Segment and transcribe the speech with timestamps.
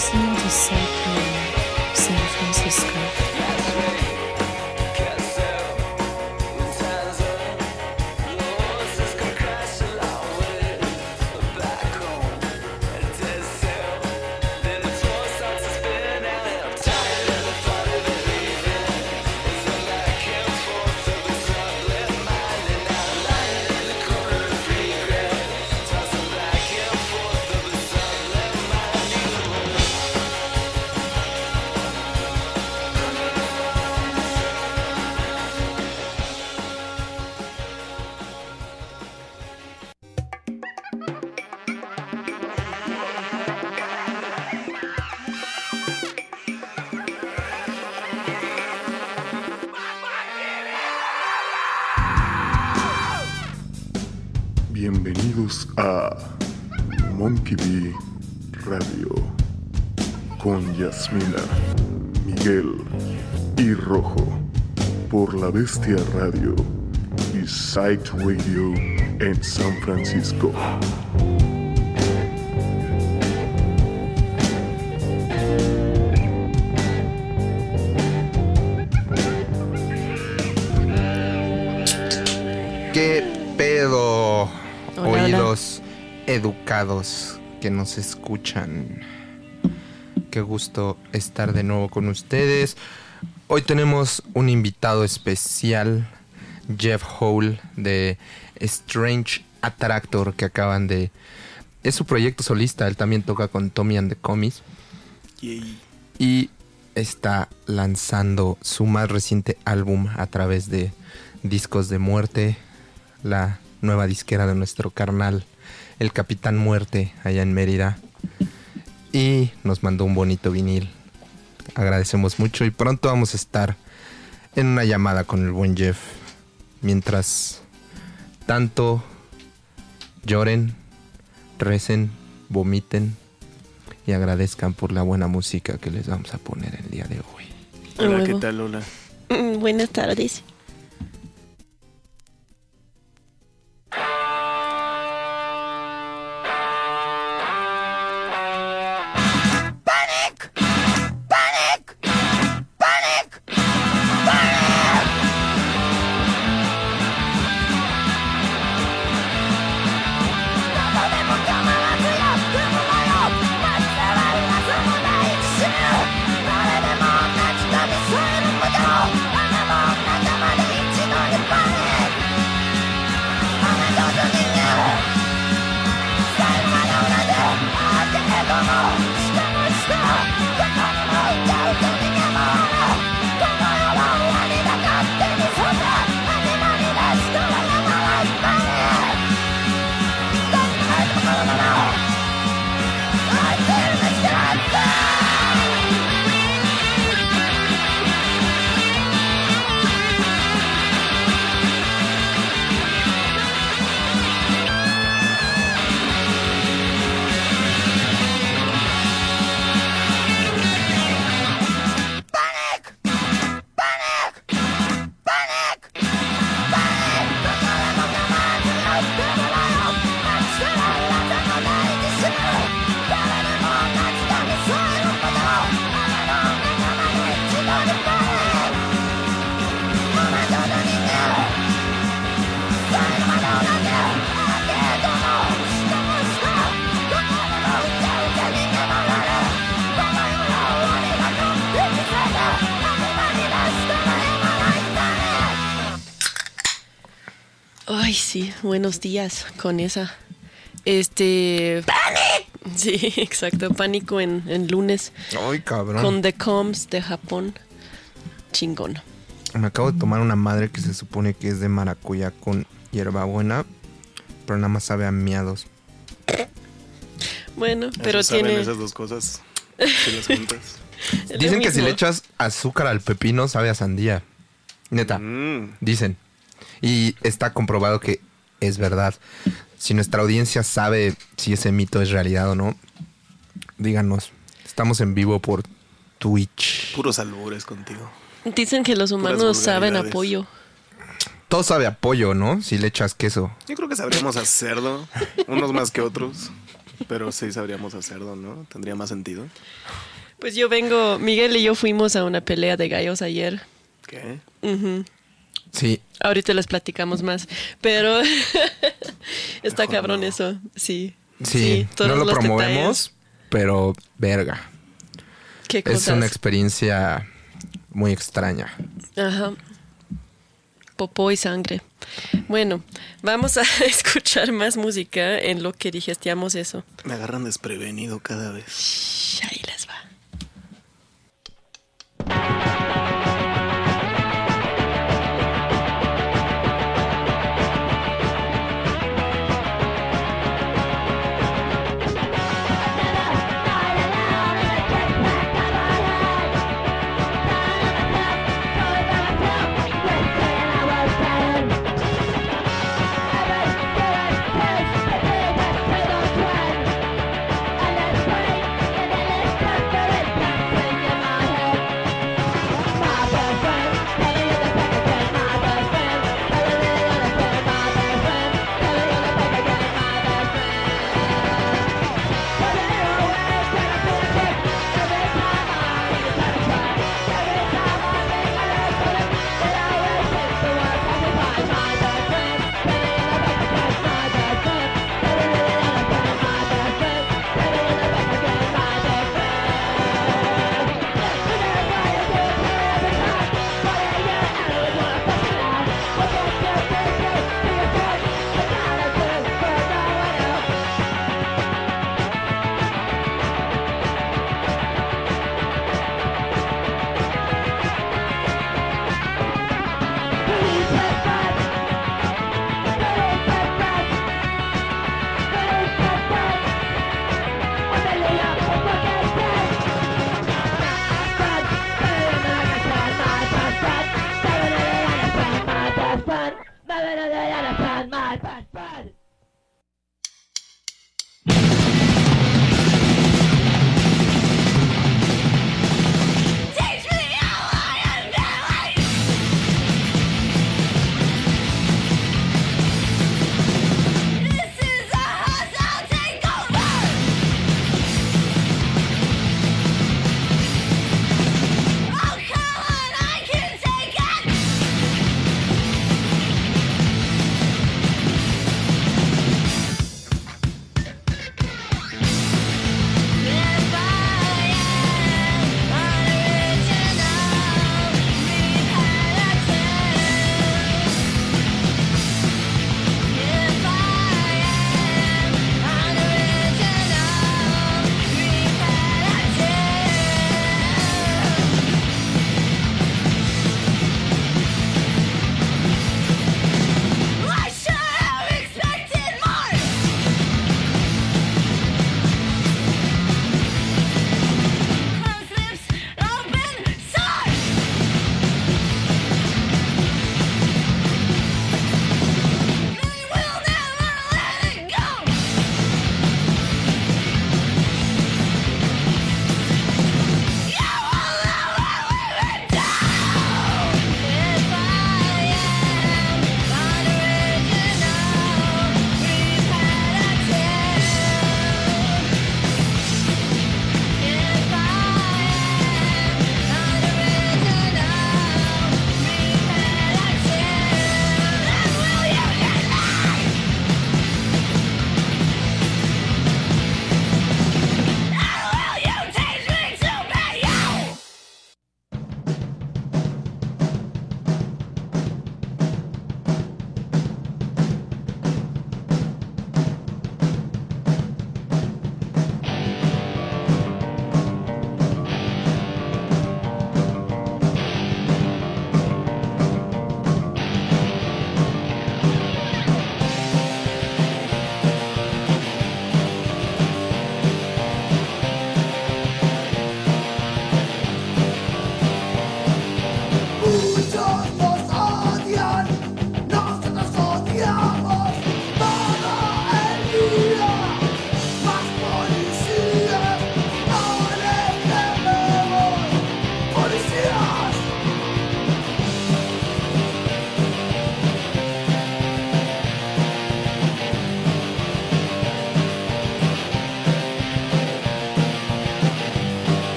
[0.00, 1.09] Deus lindo e sacro.
[65.52, 66.54] Bestia Radio
[67.34, 68.72] y Sight Radio
[69.18, 70.52] en San Francisco.
[82.92, 83.24] ¿Qué
[83.56, 84.42] pedo?
[84.42, 84.50] Hola,
[84.96, 85.24] hola.
[85.24, 85.82] Oídos
[86.28, 89.00] educados que nos escuchan.
[90.30, 92.76] Qué gusto estar de nuevo con ustedes.
[93.52, 96.08] Hoy tenemos un invitado especial,
[96.78, 98.16] Jeff Hole de
[98.60, 101.10] Strange Attractor, que acaban de...
[101.82, 104.62] Es su proyecto solista, él también toca con Tommy and the Commies.
[106.16, 106.50] Y
[106.94, 110.92] está lanzando su más reciente álbum a través de
[111.42, 112.56] Discos de Muerte,
[113.24, 115.44] la nueva disquera de nuestro carnal,
[115.98, 117.98] el Capitán Muerte, allá en Mérida.
[119.12, 120.88] Y nos mandó un bonito vinil.
[121.74, 123.76] Agradecemos mucho y pronto vamos a estar
[124.56, 125.98] en una llamada con el buen Jeff.
[126.82, 127.60] Mientras
[128.46, 129.02] tanto
[130.24, 130.74] lloren,
[131.58, 132.10] recen,
[132.48, 133.16] vomiten
[134.06, 137.44] y agradezcan por la buena música que les vamos a poner el día de hoy.
[137.98, 138.80] Hola, ¿qué tal, Lola?
[139.28, 140.42] Mm, Buenas tardes.
[248.30, 250.14] Sí, buenos días con esa.
[250.84, 251.82] Este.
[251.84, 252.76] ¡Panic!
[252.76, 255.12] Sí, exacto, pánico en, en lunes.
[255.48, 256.00] ¡Ay, cabrón!
[256.00, 257.58] Con The Coms de Japón.
[258.52, 259.00] Chingón.
[259.54, 263.64] Me acabo de tomar una madre que se supone que es de maracuyá con hierbabuena,
[264.46, 265.66] pero nada más sabe a miados.
[267.56, 268.60] Bueno, Eso pero saben tiene.
[268.60, 269.42] esas dos cosas.
[269.76, 270.76] Si las juntas.
[271.24, 274.22] es lo Dicen que si le echas azúcar al pepino sabe a sandía.
[274.90, 276.16] Neta, Mm, dicen.
[276.80, 278.20] Y está comprobado que
[278.60, 279.14] es verdad.
[279.78, 282.76] Si nuestra audiencia sabe si ese mito es realidad o no,
[283.78, 284.30] díganos.
[284.64, 285.62] Estamos en vivo por
[286.18, 286.94] Twitch.
[286.94, 288.10] puros albures contigo.
[288.44, 290.46] Dicen que los humanos saben apoyo.
[291.48, 292.62] Todo sabe a pollo, ¿no?
[292.62, 293.50] Si le echas queso.
[293.66, 295.08] Yo creo que sabríamos hacerlo.
[295.48, 296.50] Unos más que otros.
[297.08, 298.66] Pero sí sabríamos hacerlo, ¿no?
[298.70, 299.46] Tendría más sentido.
[300.38, 303.62] Pues yo vengo, Miguel y yo fuimos a una pelea de gallos ayer.
[304.06, 304.38] ¿Qué?
[305.72, 307.48] Sí, Ahorita les platicamos más,
[307.80, 308.20] pero
[309.62, 310.26] está Mejor cabrón no.
[310.26, 311.14] eso, sí.
[311.42, 313.12] sí, todos no lo los promovemos,
[313.48, 314.68] pero verga.
[315.68, 316.16] ¿Qué Es cosas?
[316.16, 317.26] una experiencia
[317.90, 318.74] muy extraña.
[319.16, 319.52] Ajá.
[320.96, 321.80] Popó y sangre.
[322.48, 322.82] Bueno,
[323.22, 326.84] vamos a escuchar más música en lo que digestiamos eso.
[327.04, 328.66] Me agarran desprevenido cada vez.
[328.68, 329.94] Shh, Ahí les va.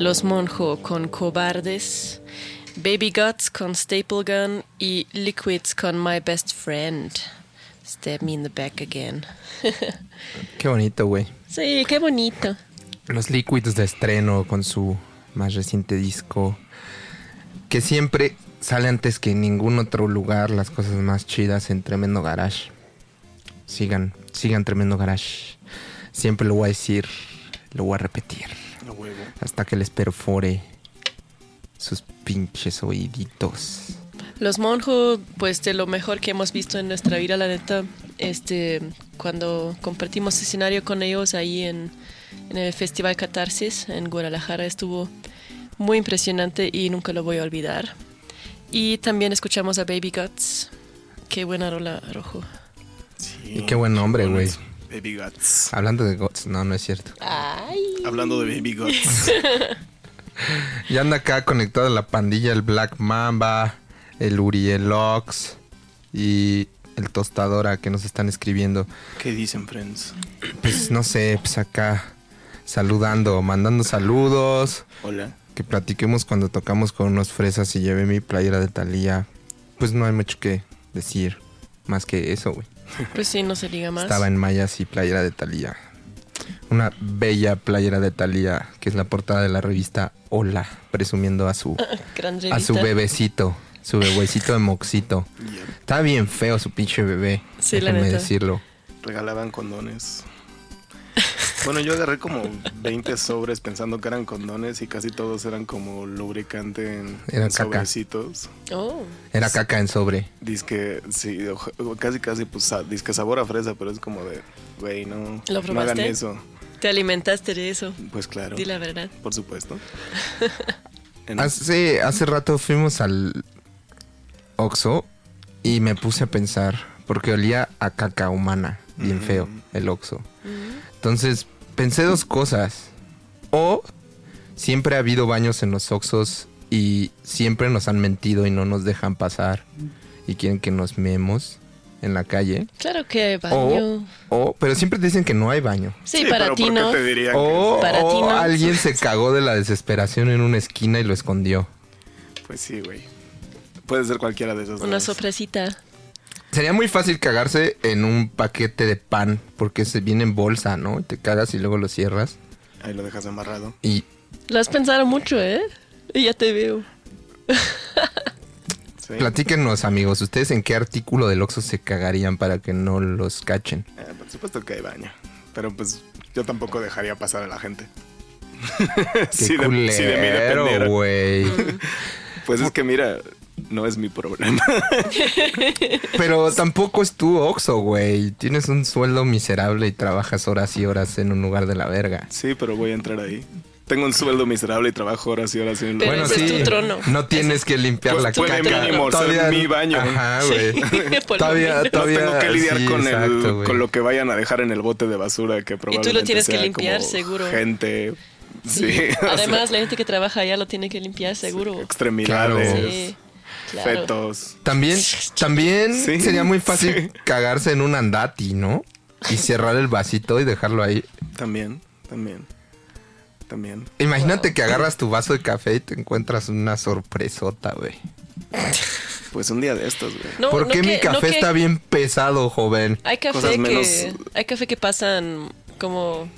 [0.00, 2.22] Los Monjo con Cobardes,
[2.76, 7.12] Baby Guts con Staple Gun y Liquids con My Best Friend.
[7.86, 9.26] Stab me in the back again.
[10.58, 11.26] Qué bonito, güey.
[11.46, 12.56] sí, qué bonito.
[13.08, 14.96] Los Liquids de estreno con su
[15.34, 16.56] más reciente disco.
[17.68, 22.22] Que siempre sale antes que en ningún otro lugar las cosas más chidas en Tremendo
[22.22, 22.70] Garage.
[23.66, 25.58] Sigan, sigan Tremendo Garage.
[26.10, 27.04] Siempre lo voy a decir,
[27.74, 28.69] lo voy a repetir.
[28.86, 29.16] A huevo.
[29.40, 30.62] Hasta que les perfore
[31.78, 33.96] sus pinches oíditos.
[34.38, 37.84] Los Monjo, pues de lo mejor que hemos visto en nuestra vida, la neta,
[38.18, 38.80] este,
[39.16, 41.90] cuando compartimos escenario con ellos ahí en,
[42.48, 45.08] en el Festival Catarsis en Guadalajara, estuvo
[45.78, 47.94] muy impresionante y nunca lo voy a olvidar.
[48.70, 50.70] Y también escuchamos a Baby Guts.
[51.28, 52.42] Qué buena rola, Rojo.
[53.16, 53.58] Sí.
[53.58, 54.48] Y qué buen nombre, güey.
[54.90, 55.72] Baby Guts.
[55.72, 57.12] Hablando de Gots, no, no es cierto.
[57.20, 57.80] Ay.
[58.04, 59.30] Hablando de Baby Guts.
[60.88, 63.74] Ya anda acá conectada la pandilla, el Black Mamba,
[64.18, 65.56] el Uriel Ox
[66.14, 68.86] y el Tostadora que nos están escribiendo.
[69.18, 70.14] ¿Qué dicen, friends?
[70.62, 72.04] Pues no sé, pues acá
[72.64, 75.36] saludando, mandando saludos, Hola.
[75.54, 79.26] que platiquemos cuando tocamos con unos fresas y llevé mi playera de Talía.
[79.78, 80.62] Pues no hay mucho que
[80.94, 81.38] decir
[81.86, 82.66] más que eso, güey.
[83.14, 84.04] Pues sí, no se diga más.
[84.04, 85.76] Estaba en mayas y playera de Talía.
[86.70, 91.54] Una bella playera de Talía, que es la portada de la revista Hola, presumiendo a
[91.54, 91.76] su
[92.52, 95.26] a su bebecito, su bebecito de moxito.
[95.80, 97.42] Está bien feo su pinche bebé.
[97.58, 98.18] Sí, la déjenme neta.
[98.20, 98.60] decirlo.
[99.02, 100.24] Regalaban condones.
[101.64, 102.42] Bueno, yo agarré como
[102.76, 107.50] 20 sobres pensando que eran condones y casi todos eran como lubricante en, Era en
[107.50, 107.64] caca.
[107.64, 108.48] sobrecitos.
[108.72, 109.02] Oh.
[109.32, 110.28] Era caca en sobre.
[110.40, 111.38] Disque, sí,
[111.98, 114.40] casi casi, pues, disque sabor a fresa, pero es como de,
[114.80, 116.36] güey, no, ¿Lo no hagan eso.
[116.80, 117.92] Te alimentaste de eso.
[118.10, 119.10] Pues claro, Di la verdad.
[119.22, 119.78] por supuesto.
[121.26, 123.44] En- Hace, hace rato fuimos al
[124.56, 125.04] Oxo
[125.62, 126.74] y me puse a pensar,
[127.06, 129.26] porque olía a caca humana, bien Ujú.
[129.26, 130.20] feo, el Oxo.
[131.00, 132.88] Entonces pensé dos cosas.
[133.50, 133.82] O
[134.54, 138.84] siempre ha habido baños en los Oxos y siempre nos han mentido y no nos
[138.84, 139.64] dejan pasar
[140.26, 141.56] y quieren que nos memos
[142.02, 142.66] en la calle.
[142.78, 144.06] Claro que hay baño.
[144.28, 145.94] o, pero siempre te dicen que no hay baño.
[146.04, 146.90] Sí, para ti ¿por qué no.
[147.34, 148.30] O, que Para o ti no.
[148.30, 151.66] alguien se cagó de la desesperación en una esquina y lo escondió.
[152.46, 153.00] Pues sí, güey.
[153.86, 155.04] Puede ser cualquiera de esas Una dos.
[155.04, 155.76] sorpresita.
[156.52, 160.98] Sería muy fácil cagarse en un paquete de pan porque se viene en bolsa, ¿no?
[161.00, 162.36] Y Te cagas y luego lo cierras.
[162.82, 163.74] Ahí lo dejas amarrado.
[163.82, 164.04] Y
[164.48, 165.60] Lo has pensado mucho, ¿eh?
[166.12, 166.82] Y ya te veo.
[169.06, 169.16] Sí.
[169.18, 173.84] platíquenos, amigos, ¿ustedes en qué artículo del Oxxo se cagarían para que no los cachen?
[173.98, 175.10] Eh, por supuesto que hay baño.
[175.52, 176.00] Pero pues
[176.32, 177.88] yo tampoco dejaría pasar a la gente.
[178.78, 180.86] Qué si, de, si de mí dependiera.
[182.46, 183.18] Pues es que mira,
[183.70, 184.62] no es mi problema.
[186.16, 188.30] Pero tampoco es tu Oxxo, güey.
[188.32, 192.26] Tienes un sueldo miserable y trabajas horas y horas en un lugar de la verga.
[192.30, 193.44] sí, pero voy a entrar ahí.
[193.86, 196.18] Tengo un sueldo miserable y trabajo horas y horas en un lugar.
[196.20, 196.98] ese es tu trono.
[197.08, 199.18] No tienes que limpiar Pues la puede caca.
[199.18, 199.98] ser mi baño.
[199.98, 200.72] Ajá, güey.
[201.28, 201.82] Lo todavía.
[201.82, 204.60] No todavía tengo que lidiar sí, con, exacto, el, con lo que vayan a dejar
[204.60, 207.46] en el bote de basura que probablemente tienes que limpiar, seguro.
[207.50, 208.12] Gente,
[208.64, 208.92] sí.
[208.92, 208.98] Sí.
[209.18, 211.80] o sea, Además, la gente que trabaja allá lo tiene que limpiar seguro.
[211.80, 212.28] extremidades,
[212.72, 212.88] Claro.
[212.90, 213.16] Sí,
[213.70, 214.00] claro.
[214.00, 214.56] fetos.
[214.62, 214.98] También,
[215.38, 217.18] también Sí, sería muy fácil sí.
[217.24, 218.82] cagarse en un andati, ¿no?
[219.30, 221.04] Y cerrar el vasito y dejarlo ahí.
[221.36, 222.46] También, también,
[223.48, 223.84] también.
[223.98, 227.94] Imagínate que agarras tu vaso de café y te encuentras una sorpresota, güey.
[229.32, 230.24] Pues un día de estos, güey.
[230.38, 232.98] No, ¿Por no qué que- mi no café que- está bien pesado, joven?
[233.04, 236.28] Hay Cosas café que menos- hay café que pasan como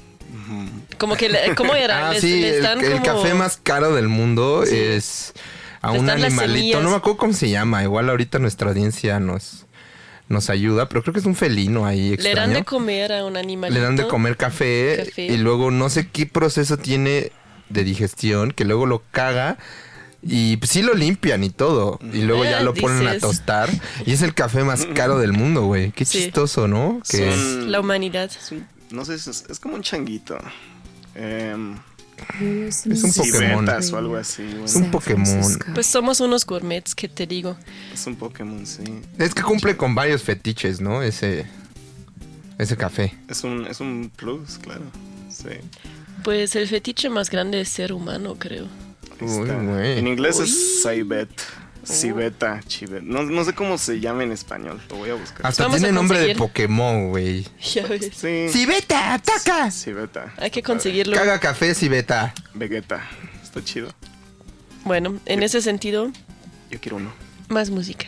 [0.99, 3.95] como que cómo era Ah, Les- sí, les el, dan el como- café más caro
[3.95, 4.77] del mundo Sí.
[4.77, 5.33] es
[5.83, 6.81] a un animalito.
[6.81, 7.83] No me acuerdo cómo se llama.
[7.83, 9.67] Igual ahorita nuestra audiencia nos,
[10.29, 12.37] nos ayuda, pero creo que es un felino ahí le extraño.
[12.41, 15.27] dan de comer a un animalito Le dan de comer café, Café.
[15.27, 17.33] y luego no sé qué proceso tiene
[17.69, 19.59] de digestión, que luego lo caga
[20.23, 21.99] y pues, sí lo limpian y todo.
[22.13, 23.69] Y luego ya Ah, lo ponen a tostar.
[24.07, 25.91] Y es el café más caro del mundo, güey.
[25.91, 26.19] Qué Sí.
[26.19, 27.01] chistoso, ¿no?
[27.11, 30.39] Que Son- la humanidad Es un- no sé, es, es como un changuito.
[31.15, 31.77] Em,
[32.41, 33.69] es un Pokémon.
[33.69, 34.43] o algo así.
[34.45, 34.65] güey.
[34.65, 35.59] Es un Pokémon.
[35.75, 37.57] pues somos unos gourmets que te digo
[37.93, 38.83] Es un Pokémon, sí.
[39.19, 41.03] Es que cumple con varios fetiches, ¿no?
[41.03, 41.47] Ese,
[42.59, 43.15] ese café.
[43.29, 44.85] Es un, es un plus, claro.
[45.29, 45.49] Sí.
[46.23, 48.69] pues el fetiche más grande es ser humano creo
[49.21, 49.49] Uy.
[49.49, 50.45] En inglés Uy.
[50.45, 51.31] es Cibet.
[51.85, 53.03] Civeta, Chivet.
[53.03, 54.81] No, no sé cómo se llama en español.
[54.89, 55.47] Lo voy a buscar.
[55.47, 56.35] Hasta Vamos tiene nombre de.
[56.37, 57.47] Pokémon, güey.
[57.75, 58.47] ya ves Sí.
[58.51, 59.71] ¡Cibeta, ataca!
[59.71, 60.33] Civeta.
[60.39, 62.33] hay que conseguirlo Caga café, Cibeta.
[62.55, 63.03] Vegeta.
[63.43, 63.93] está chido.
[64.85, 66.11] Bueno, en ese sentido,
[66.71, 67.13] Yo quiero uno.
[67.49, 68.07] más música.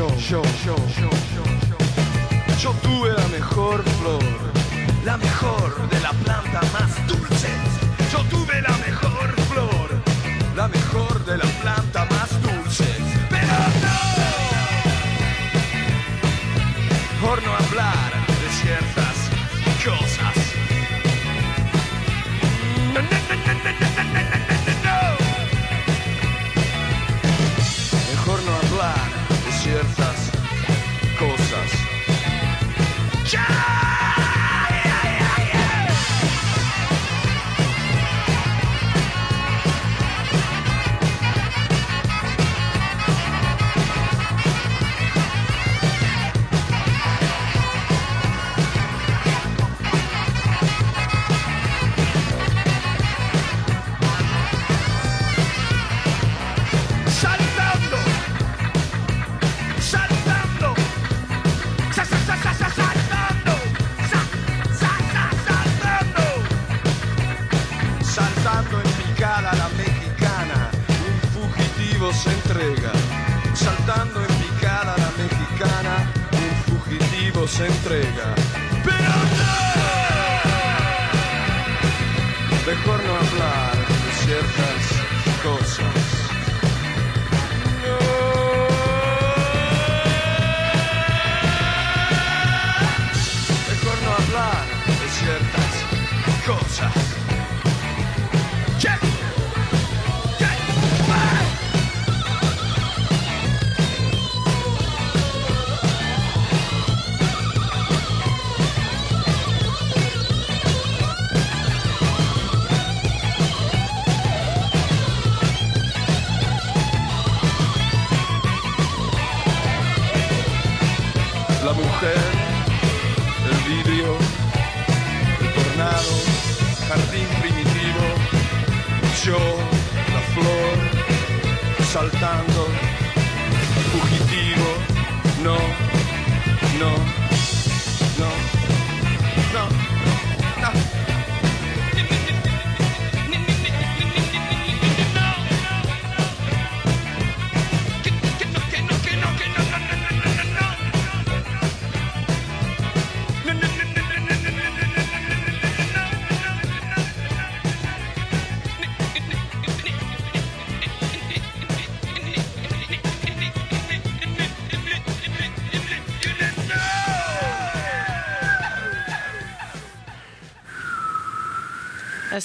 [0.00, 1.10] Show, show, show, show.
[2.60, 4.22] Yo tuve la mejor flor,
[5.04, 7.48] la mejor de la planta más dulce.
[8.12, 9.09] Yo tuve la mejor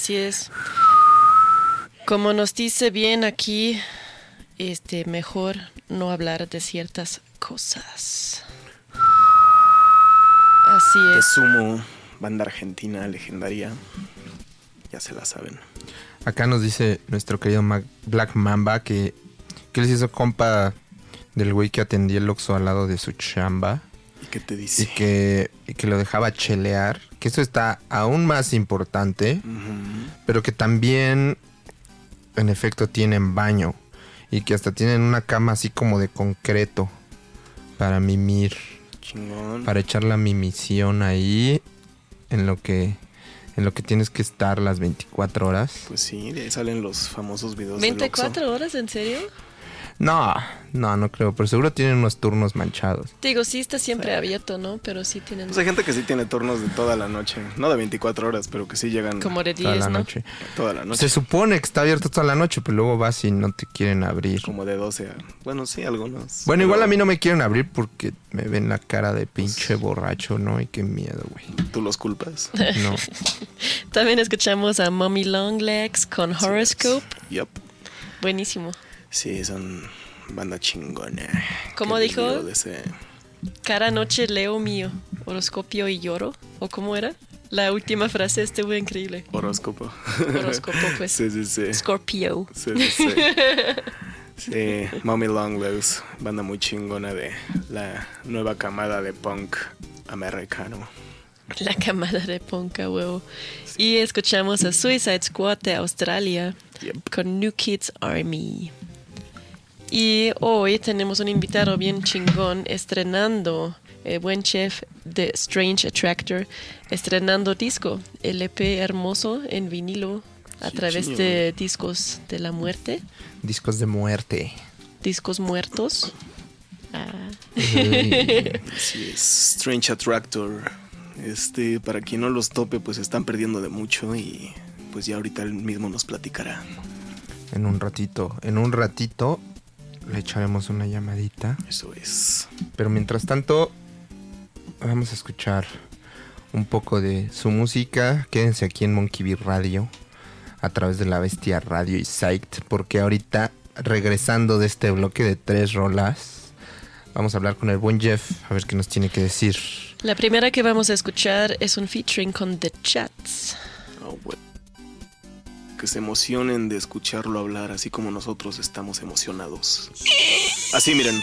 [0.05, 0.51] Así es.
[2.05, 3.81] Como nos dice bien aquí,
[4.59, 5.55] este mejor
[5.89, 8.43] no hablar de ciertas cosas.
[10.67, 11.25] Así De es.
[11.33, 11.83] Sumo,
[12.19, 13.71] banda argentina legendaria.
[14.91, 15.59] Ya se la saben.
[16.23, 17.63] Acá nos dice nuestro querido
[18.05, 19.15] Black Mamba que,
[19.71, 20.75] que él se hizo compa
[21.33, 23.81] del güey que atendía el Oxxo al lado de su chamba
[24.21, 24.87] ¿Y qué te y dice?
[24.95, 27.01] que, y que lo dejaba chelear.
[27.19, 29.74] Que eso está aún más importante, Ujú.
[30.25, 31.37] Pero que también
[32.35, 33.75] en efecto tienen baño
[34.31, 36.89] y que hasta tienen una cama así como de concreto
[37.77, 38.55] para mimir,
[39.01, 39.63] Chingón.
[39.63, 41.61] para echar la mimisión ahí
[42.29, 42.95] en lo que
[43.55, 45.85] en lo que tienes que estar las 24 horas.
[45.87, 48.23] Pues sí, de ahí salen los famosos videos del Oxxo.
[48.23, 48.75] ¿24 horas?
[48.75, 49.19] ¿En serio?
[49.97, 50.33] No,
[50.73, 53.11] no, no creo, pero seguro tienen unos turnos manchados.
[53.21, 54.77] Digo, sí está siempre abierto, ¿no?
[54.83, 57.37] Pero sí tienen Pues hay gente que sí tiene turnos de toda la noche.
[57.55, 59.99] No de 24 horas, pero que sí llegan como de Toda 10, la ¿no?
[59.99, 60.25] noche.
[60.57, 60.99] toda la noche.
[60.99, 64.03] Se supone que está abierto toda la noche, pero luego vas y no te quieren
[64.03, 64.41] abrir.
[64.41, 65.15] Como de 12 a...
[65.45, 66.43] Bueno, sí, algunos.
[66.45, 69.75] Bueno, igual a mí no me quieren abrir porque me ven la cara de pinche
[69.75, 70.59] borracho, ¿no?
[70.59, 71.45] Y qué miedo, güey.
[71.71, 72.49] Tú los culpas.
[72.83, 72.95] No.
[73.91, 77.05] También escuchamos a Mommy Longlegs con Horoscope.
[77.29, 77.47] Yup.
[78.21, 78.71] Buenísimo.
[79.15, 79.81] Sí, son
[80.29, 81.29] banda chingona.
[81.77, 82.45] ¿Cómo dijo?
[82.49, 82.83] ese-
[83.63, 84.91] Cada noche leo mío
[85.23, 86.33] horoscopio y lloro.
[86.59, 87.13] ¿O cómo era?
[87.49, 89.23] La última frase estuvo increíble.
[89.31, 89.89] horóscopo.
[90.19, 91.13] Horóscopo, pues.
[91.13, 91.73] sí, sí, sí.
[91.73, 92.45] Scorpio.
[92.53, 93.07] Sí, sí, sí.
[94.37, 97.31] Sí, Mommy Long Legs, banda muy chingona de
[97.69, 99.55] la nueva camada de punk
[100.09, 100.85] americano.
[101.59, 103.21] La camada de Ponca, huevo.
[103.77, 107.09] Y escuchamos a Suicide Squad de Australia Yep.
[107.15, 108.71] con New Kids Army.
[109.91, 116.47] Y hoy tenemos un invitado bien chingón estrenando, eh, buen chef de Strange Attractor,
[116.89, 120.23] estrenando disco, LP hermoso en vinilo
[120.61, 121.17] a Sí, través chingón.
[121.17, 123.01] de discos de la muerte,
[123.43, 124.51] Discos de muerte.
[125.03, 126.13] discos muertos.
[126.93, 127.29] Ah.
[127.55, 130.71] Es, Strange Attractor.
[131.23, 134.51] Este, para quien no los tope, pues están perdiendo de mucho y
[134.91, 136.61] pues ya ahorita él mismo nos platicará.
[137.53, 139.39] En un ratito, en un ratito
[140.11, 141.57] le echaremos una llamadita.
[141.67, 142.47] Eso es.
[142.75, 143.71] Pero mientras tanto,
[144.79, 145.65] vamos a escuchar
[146.53, 148.27] un poco de su música.
[148.29, 149.89] Quédense aquí en Monkey Bee Radio
[150.61, 155.35] a través de la Bestia Radio y Psyched, porque ahorita, regresando de este bloque de
[155.35, 156.51] tres rolas,
[157.13, 159.55] vamos a hablar con el buen Jeff a ver qué nos tiene que decir.
[160.01, 163.55] La primera que vamos a escuchar es un featuring con The Chats.
[164.03, 164.44] Oh, güey.
[165.79, 169.91] Que se emocionen de escucharlo hablar, así como nosotros estamos emocionados.
[170.73, 171.21] Así, miren.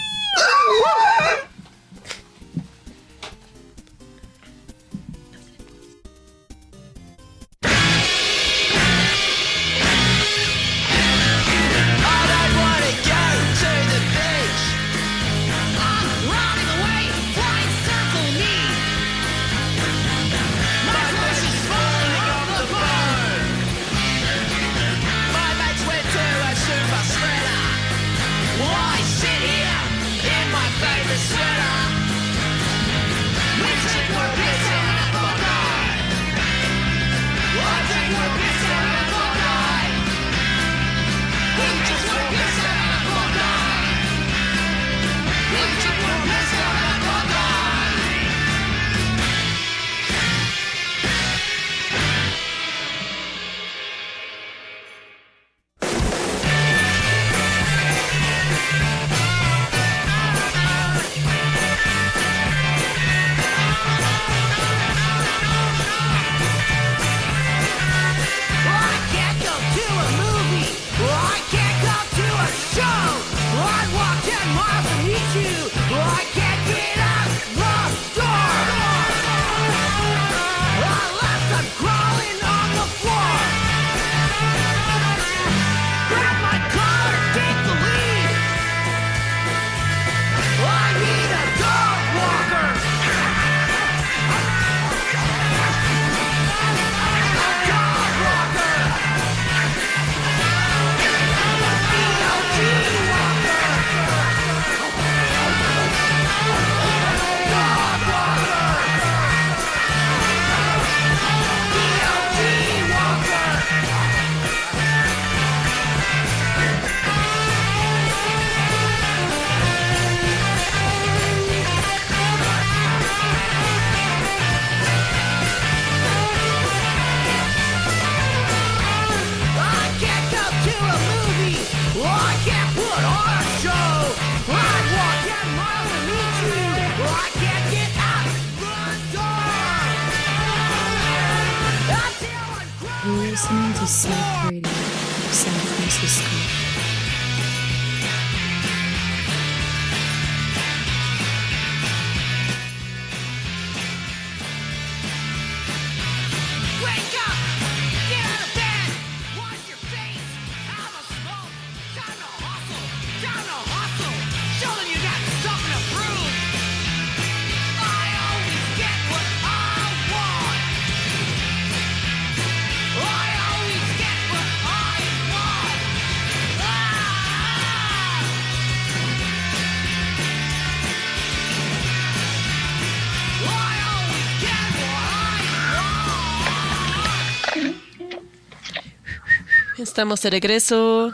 [190.02, 191.12] Estamos de regreso.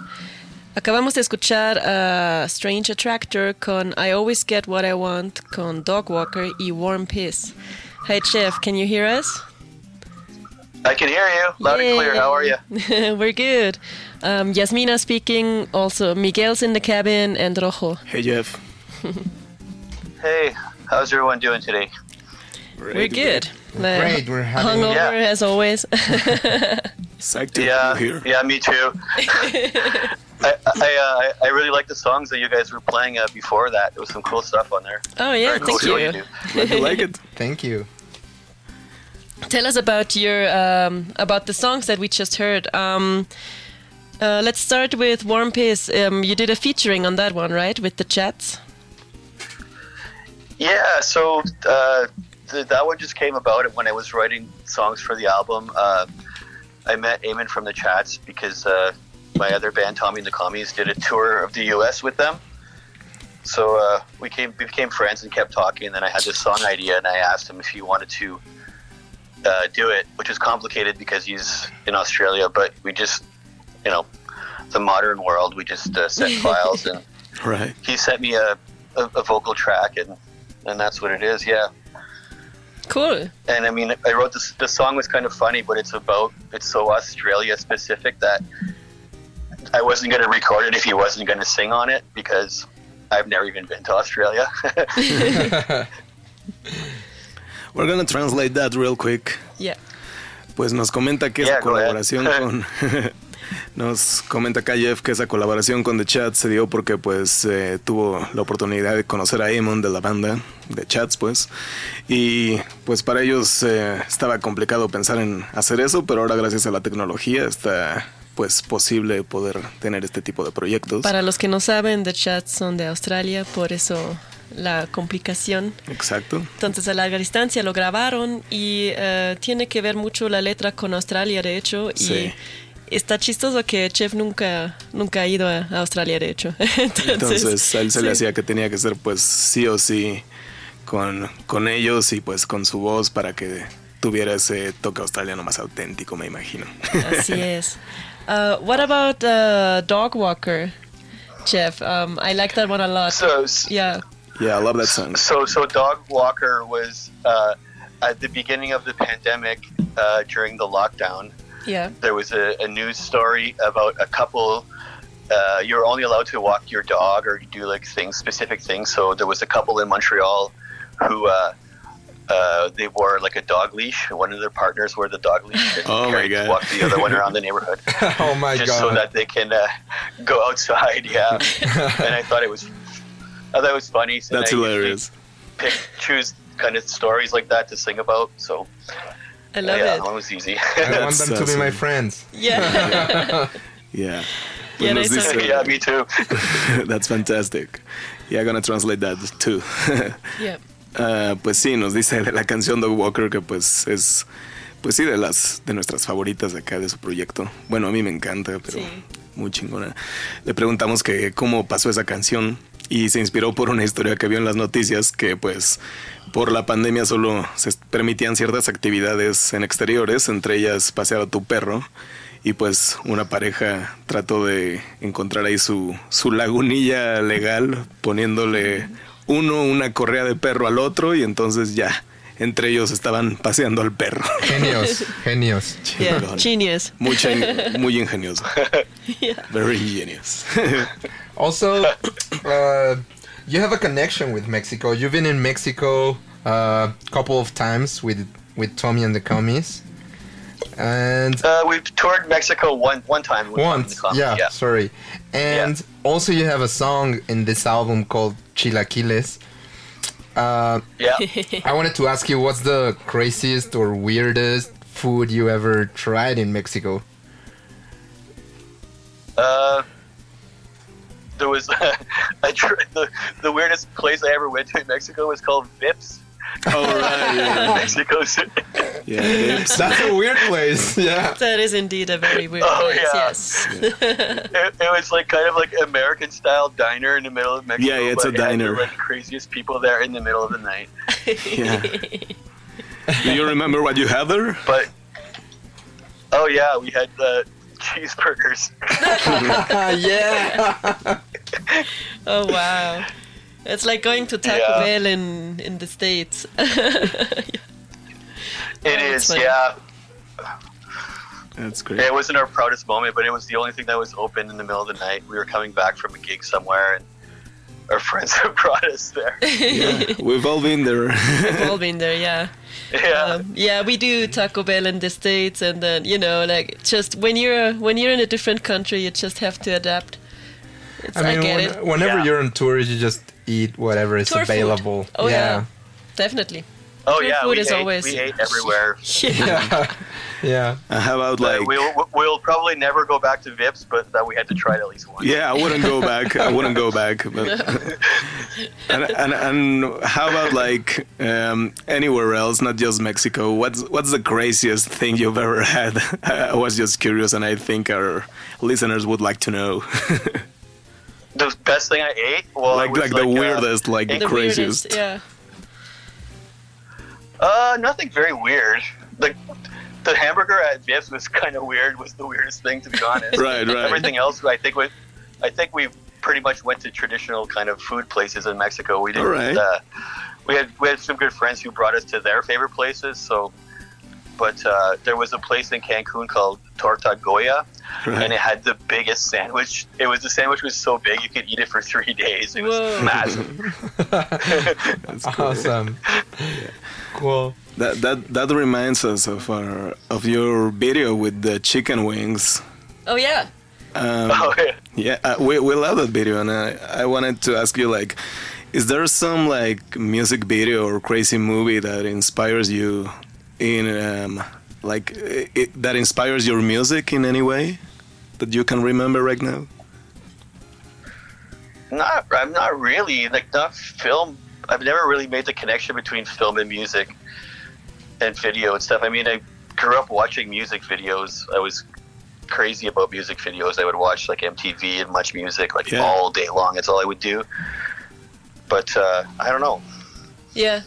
[0.74, 6.08] Acabamos de escuchar a Strange Attractor con I Always Get What I Want con Dog
[6.10, 7.52] Walker y Warm Piss.
[8.06, 9.42] Hi, Jeff, can you hear us?
[10.86, 12.14] I can hear you loud and clear.
[12.14, 12.56] How are you?
[12.70, 13.14] you?
[13.18, 13.76] We're good.
[14.22, 15.68] Um, Yasmina speaking.
[15.74, 17.96] Also, Miguel's in the cabin and Rojo.
[18.06, 18.58] Hey Jeff.
[20.22, 20.54] Hey,
[20.88, 21.90] how's everyone doing today?
[22.78, 23.48] We're good.
[23.76, 25.28] Great, we're having Hungover Yeah.
[25.30, 25.84] as always.
[27.18, 28.22] Psyched to Yeah, have you here.
[28.24, 28.92] yeah, me too.
[30.40, 33.70] I I, uh, I really like the songs that you guys were playing uh, before
[33.70, 33.94] that.
[33.94, 35.00] There was some cool stuff on there.
[35.18, 36.12] oh yeah, Very thank what you.
[36.12, 36.22] do.
[36.52, 37.16] Glad you like it.
[37.34, 37.86] Thank you.
[39.48, 42.72] Tell us about your um, about the songs that we just heard.
[42.74, 43.26] Um,
[44.20, 45.88] uh, let's start with Warm Piss.
[45.88, 47.78] Um, you did a featuring on that one, right?
[47.80, 48.58] With the chats.
[50.58, 52.06] Yeah, so uh,
[52.50, 55.70] th- that one just came about when I was writing songs for the album.
[56.88, 58.92] I met Eamon from the Chats because uh,
[59.36, 62.02] my other band, Tommy and the Commies, did a tour of the U.S.
[62.02, 62.36] with them.
[63.44, 65.86] So uh, we came, we became friends and kept talking.
[65.86, 68.40] And then I had this song idea, and I asked him if he wanted to
[69.44, 72.48] uh, do it, which is complicated because he's in Australia.
[72.48, 73.24] But we just,
[73.84, 74.06] you know,
[74.70, 77.00] the modern world, we just uh, sent files, and
[77.44, 77.74] Right.
[77.82, 78.58] he sent me a,
[78.96, 80.16] a, a vocal track, and
[80.66, 81.46] and that's what it is.
[81.46, 81.68] Yeah.
[82.88, 83.28] Cool.
[83.48, 84.52] And I mean, I wrote this.
[84.52, 88.42] The song was kind of funny, but it's about it's so Australia specific that
[89.74, 92.66] I wasn't going to record it if he wasn't going to sing on it because
[93.10, 94.46] I've never even been to Australia.
[97.74, 99.38] We're gonna translate that real quick.
[99.58, 99.76] Yeah.
[100.56, 102.66] Pues nos comenta que Yeah, esa colaboración con
[103.76, 107.78] nos comenta acá Jeff que esa colaboración con The Chat se dio porque pues eh,
[107.82, 111.48] tuvo la oportunidad de conocer a Eamon de la banda de Chats pues
[112.08, 116.70] y pues para ellos eh, estaba complicado pensar en hacer eso pero ahora gracias a
[116.70, 121.58] la tecnología está pues posible poder tener este tipo de proyectos Para los que no
[121.58, 124.16] saben, The Chats son de Australia, por eso
[124.56, 125.74] la complicación.
[125.88, 130.72] exacto Entonces a larga distancia lo grabaron y eh, tiene que ver mucho la letra
[130.72, 131.90] con Australia, de hecho.
[131.90, 132.32] Y Sí.
[132.90, 136.54] Está chistoso que Chef nunca, nunca ha ido a Australia, de hecho.
[136.58, 138.12] Entonces, Entonces a él se le sí.
[138.12, 140.22] hacía que tenía que ser pues sí o sí
[140.84, 143.64] con, con ellos y pues con su voz para que
[144.00, 146.66] tuviera ese toque australiano más auténtico, me imagino.
[147.10, 147.76] Así es.
[148.26, 150.72] Uh, what about uh, Dog Walker,
[151.46, 151.80] Jeff?
[151.82, 153.12] Um, I like that one a lot.
[153.12, 154.00] so yeah.
[154.40, 155.16] yeah, I love that song.
[155.16, 157.54] so so Dog Walker was uh,
[158.02, 159.60] at the beginning of the pandemic
[159.96, 161.32] uh, during the lockdown.
[161.66, 161.90] Yeah.
[162.00, 164.64] there was a, a news story about a couple.
[165.30, 168.90] Uh, you're only allowed to walk your dog or do like things, specific things.
[168.94, 170.50] So there was a couple in Montreal
[171.06, 171.52] who uh,
[172.30, 174.10] uh, they wore like a dog leash.
[174.10, 176.48] One of their partners wore the dog leash and Oh my God.
[176.48, 177.80] walked the other one around the neighborhood
[178.18, 178.66] oh my God.
[178.66, 179.66] just so that they can uh,
[180.24, 181.04] go outside.
[181.04, 181.32] Yeah,
[181.62, 182.64] and I thought it was,
[183.54, 184.20] I thought it was funny.
[184.20, 185.10] So That's I hilarious.
[185.58, 188.30] Pick choose kind of stories like that to sing about.
[188.36, 188.66] So
[189.54, 190.02] I love yeah, it.
[190.04, 190.56] that was easy.
[190.76, 192.24] I want them to be my friends.
[192.32, 193.48] Yeah.
[193.92, 194.22] Yeah.
[194.78, 196.06] Yeah, Pues nos nice dice- yeah, me too.
[196.86, 197.80] That's fantastic.
[198.28, 199.62] Yeah, I'm gonna translate that too.
[200.40, 200.58] yeah.
[200.94, 204.26] Ah, pues sí, nos dice de la canción Dog Walker que pues es
[204.82, 207.50] pues sí de las de nuestras favoritas de acá de su proyecto.
[207.68, 208.86] Bueno, a mí me encanta, pero Sí.
[209.36, 209.96] muy chingona.
[210.44, 212.58] Le preguntamos que cómo pasó esa canción
[212.90, 215.80] y se inspiró por una historia que vio en las noticias que pues
[216.32, 221.44] por la pandemia solo se permitían ciertas actividades en exteriores, entre ellas pasear a tu
[221.44, 221.84] perro
[222.44, 228.88] y pues una pareja trató de encontrar ahí su, su lagunilla legal poniéndole
[229.26, 232.04] uno una correa de perro al otro y entonces ya
[232.38, 234.24] entre ellos estaban paseando al perro.
[234.42, 235.76] Genios, genios.
[235.98, 236.22] Yeah.
[236.38, 236.92] Genius.
[236.98, 237.30] Mucha
[237.78, 238.44] muy ingenioso.
[239.20, 239.44] Yeah.
[239.50, 240.44] Very ingenious.
[241.36, 241.82] Also,
[242.44, 242.96] uh,
[243.48, 244.92] you have a connection with Mexico.
[244.92, 248.26] You've been in Mexico a couple of times with
[248.56, 249.82] with Tommy and the Commies,
[250.76, 253.46] and Uh, we've toured Mexico one one time.
[253.52, 254.90] with once, the Commies, yeah, sorry.
[255.32, 259.38] And also, you have a song in this album called Chilaquiles.
[260.36, 261.16] Uh, yeah.
[261.64, 266.52] I wanted to ask you, what's the craziest or weirdest food you ever tried in
[266.52, 267.02] Mexico?
[269.36, 269.82] Uh,
[271.38, 271.68] there was
[272.42, 273.08] a tr- the,
[273.42, 276.18] the weirdest place I ever went to in Mexico was called Vips.
[276.66, 277.30] All right.
[277.30, 277.74] in Yeah.
[277.74, 278.50] Mexico City.
[279.06, 279.76] yeah Vips.
[279.76, 280.96] That's a weird place.
[281.08, 281.34] Yeah.
[281.34, 282.96] That is indeed a very weird Oh, place.
[282.96, 283.10] yeah.
[283.14, 283.66] Yes.
[284.02, 287.94] It, it was like kind of like American style diner in the middle of Mexico.
[287.94, 288.74] Yeah, yeah, it's a diner.
[288.74, 290.88] The like, craziest people there in the middle of the night.
[291.46, 291.82] Yeah.
[293.22, 294.56] Do you remember what you had there?
[294.66, 294.88] But
[296.32, 297.42] oh yeah, we had uh,
[297.78, 298.70] cheeseburgers.
[300.06, 301.20] yeah.
[302.26, 303.06] Oh wow.
[303.64, 304.84] It's like going to Taco Yeah.
[304.84, 306.46] Bell in in the states.
[308.84, 309.40] It Oh, is, funny.
[309.42, 309.74] yeah.
[311.56, 312.00] That's great.
[312.00, 314.56] It wasn't our proudest moment, but it was the only thing that was open in
[314.56, 315.24] the middle of the night.
[315.28, 317.04] We were coming back from a gig somewhere, and
[317.90, 319.36] our friends have brought us there.
[319.42, 321.08] Yeah, we've all been there.
[321.08, 322.48] We've all been there, yeah.
[322.92, 326.82] Yeah, Um, yeah, we do Taco Bell in the states, and then you know, like
[326.84, 330.16] just when you're when you're in a different country, you just have to adapt.
[331.04, 331.84] It's, I, I mean, get when- it.
[331.86, 332.24] whenever Yeah.
[332.24, 334.54] you're on tour, you just eat whatever is Tour food.
[334.54, 335.06] available.
[335.16, 335.64] Oh yeah, yeah.
[336.16, 336.64] definitely.
[337.08, 338.96] Oh Tour yeah, food we is ate, always- we ate everywhere.
[339.20, 339.92] Yeah.
[340.42, 340.76] yeah.
[340.90, 341.68] Uh, How about But like?
[341.68, 344.80] we'll we'll probably never go back to Vips, but that we had to try it
[344.80, 345.26] at least once.
[345.26, 346.36] Yeah, I wouldn't go back.
[346.36, 347.24] I wouldn't go back.
[347.24, 347.48] But
[348.90, 353.52] and, and and how about like um, anywhere else, not just Mexico?
[353.54, 355.98] What's what's the craziest thing you've ever had?
[356.22, 358.24] I was just curious, and I think our
[358.60, 359.82] listeners would like to know.
[361.36, 364.18] The best thing I ate, well, like it was like the uh, weirdest, like the,
[364.18, 364.86] the craziest.
[364.86, 365.20] weirdest, yeah.
[367.40, 368.82] Uh, nothing very weird.
[369.18, 369.34] The
[370.04, 371.98] the hamburger at Vips was kind of weird.
[371.98, 373.38] Was the weirdest thing to be honest.
[373.38, 373.76] Right, right.
[373.76, 374.88] Everything else, I think, we,
[375.42, 375.88] I think we
[376.20, 379.00] pretty much went to traditional kind of food places in Mexico.
[379.00, 379.28] We didn't.
[379.28, 379.56] Right.
[379.56, 379.80] Uh,
[380.46, 383.18] we had we had some good friends who brought us to their favorite places.
[383.18, 383.52] So,
[384.38, 387.66] but uh, there was a place in Cancun called Torta Goya,
[388.06, 388.22] Right.
[388.22, 389.86] and it had the biggest sandwich.
[389.98, 392.54] It was the sandwich was so big you could eat it for three days.
[392.54, 393.02] It was Whoa.
[393.02, 393.48] massive.
[395.06, 395.46] That's cool.
[395.46, 395.96] Awesome.
[397.14, 397.54] Cool.
[397.78, 402.62] That that that reminds us of our of your video with the chicken wings.
[403.06, 403.46] Oh yeah.
[403.94, 404.74] Um, Oh, yeah.
[404.94, 408.16] Yeah, uh, we we love that video, and I I wanted to ask you like,
[408.72, 413.10] is there some like music video or crazy movie that inspires you
[413.58, 414.44] in um
[414.82, 417.78] like it, that inspires your music in any way
[418.38, 419.66] that you can remember right now?
[421.90, 424.36] Not, I'm not really like not film.
[424.68, 427.16] I've never really made the connection between film and music
[428.20, 429.02] and video and stuff.
[429.02, 429.40] I mean, I
[429.76, 431.46] grew up watching music videos.
[431.54, 431.84] I was
[432.46, 433.78] crazy about music videos.
[433.78, 436.00] I would watch like MTV and Much Music like Yeah.
[436.02, 436.74] all day long.
[436.74, 437.42] That's all I would do.
[438.68, 439.80] But uh, I don't know.
[440.52, 440.82] Yeah,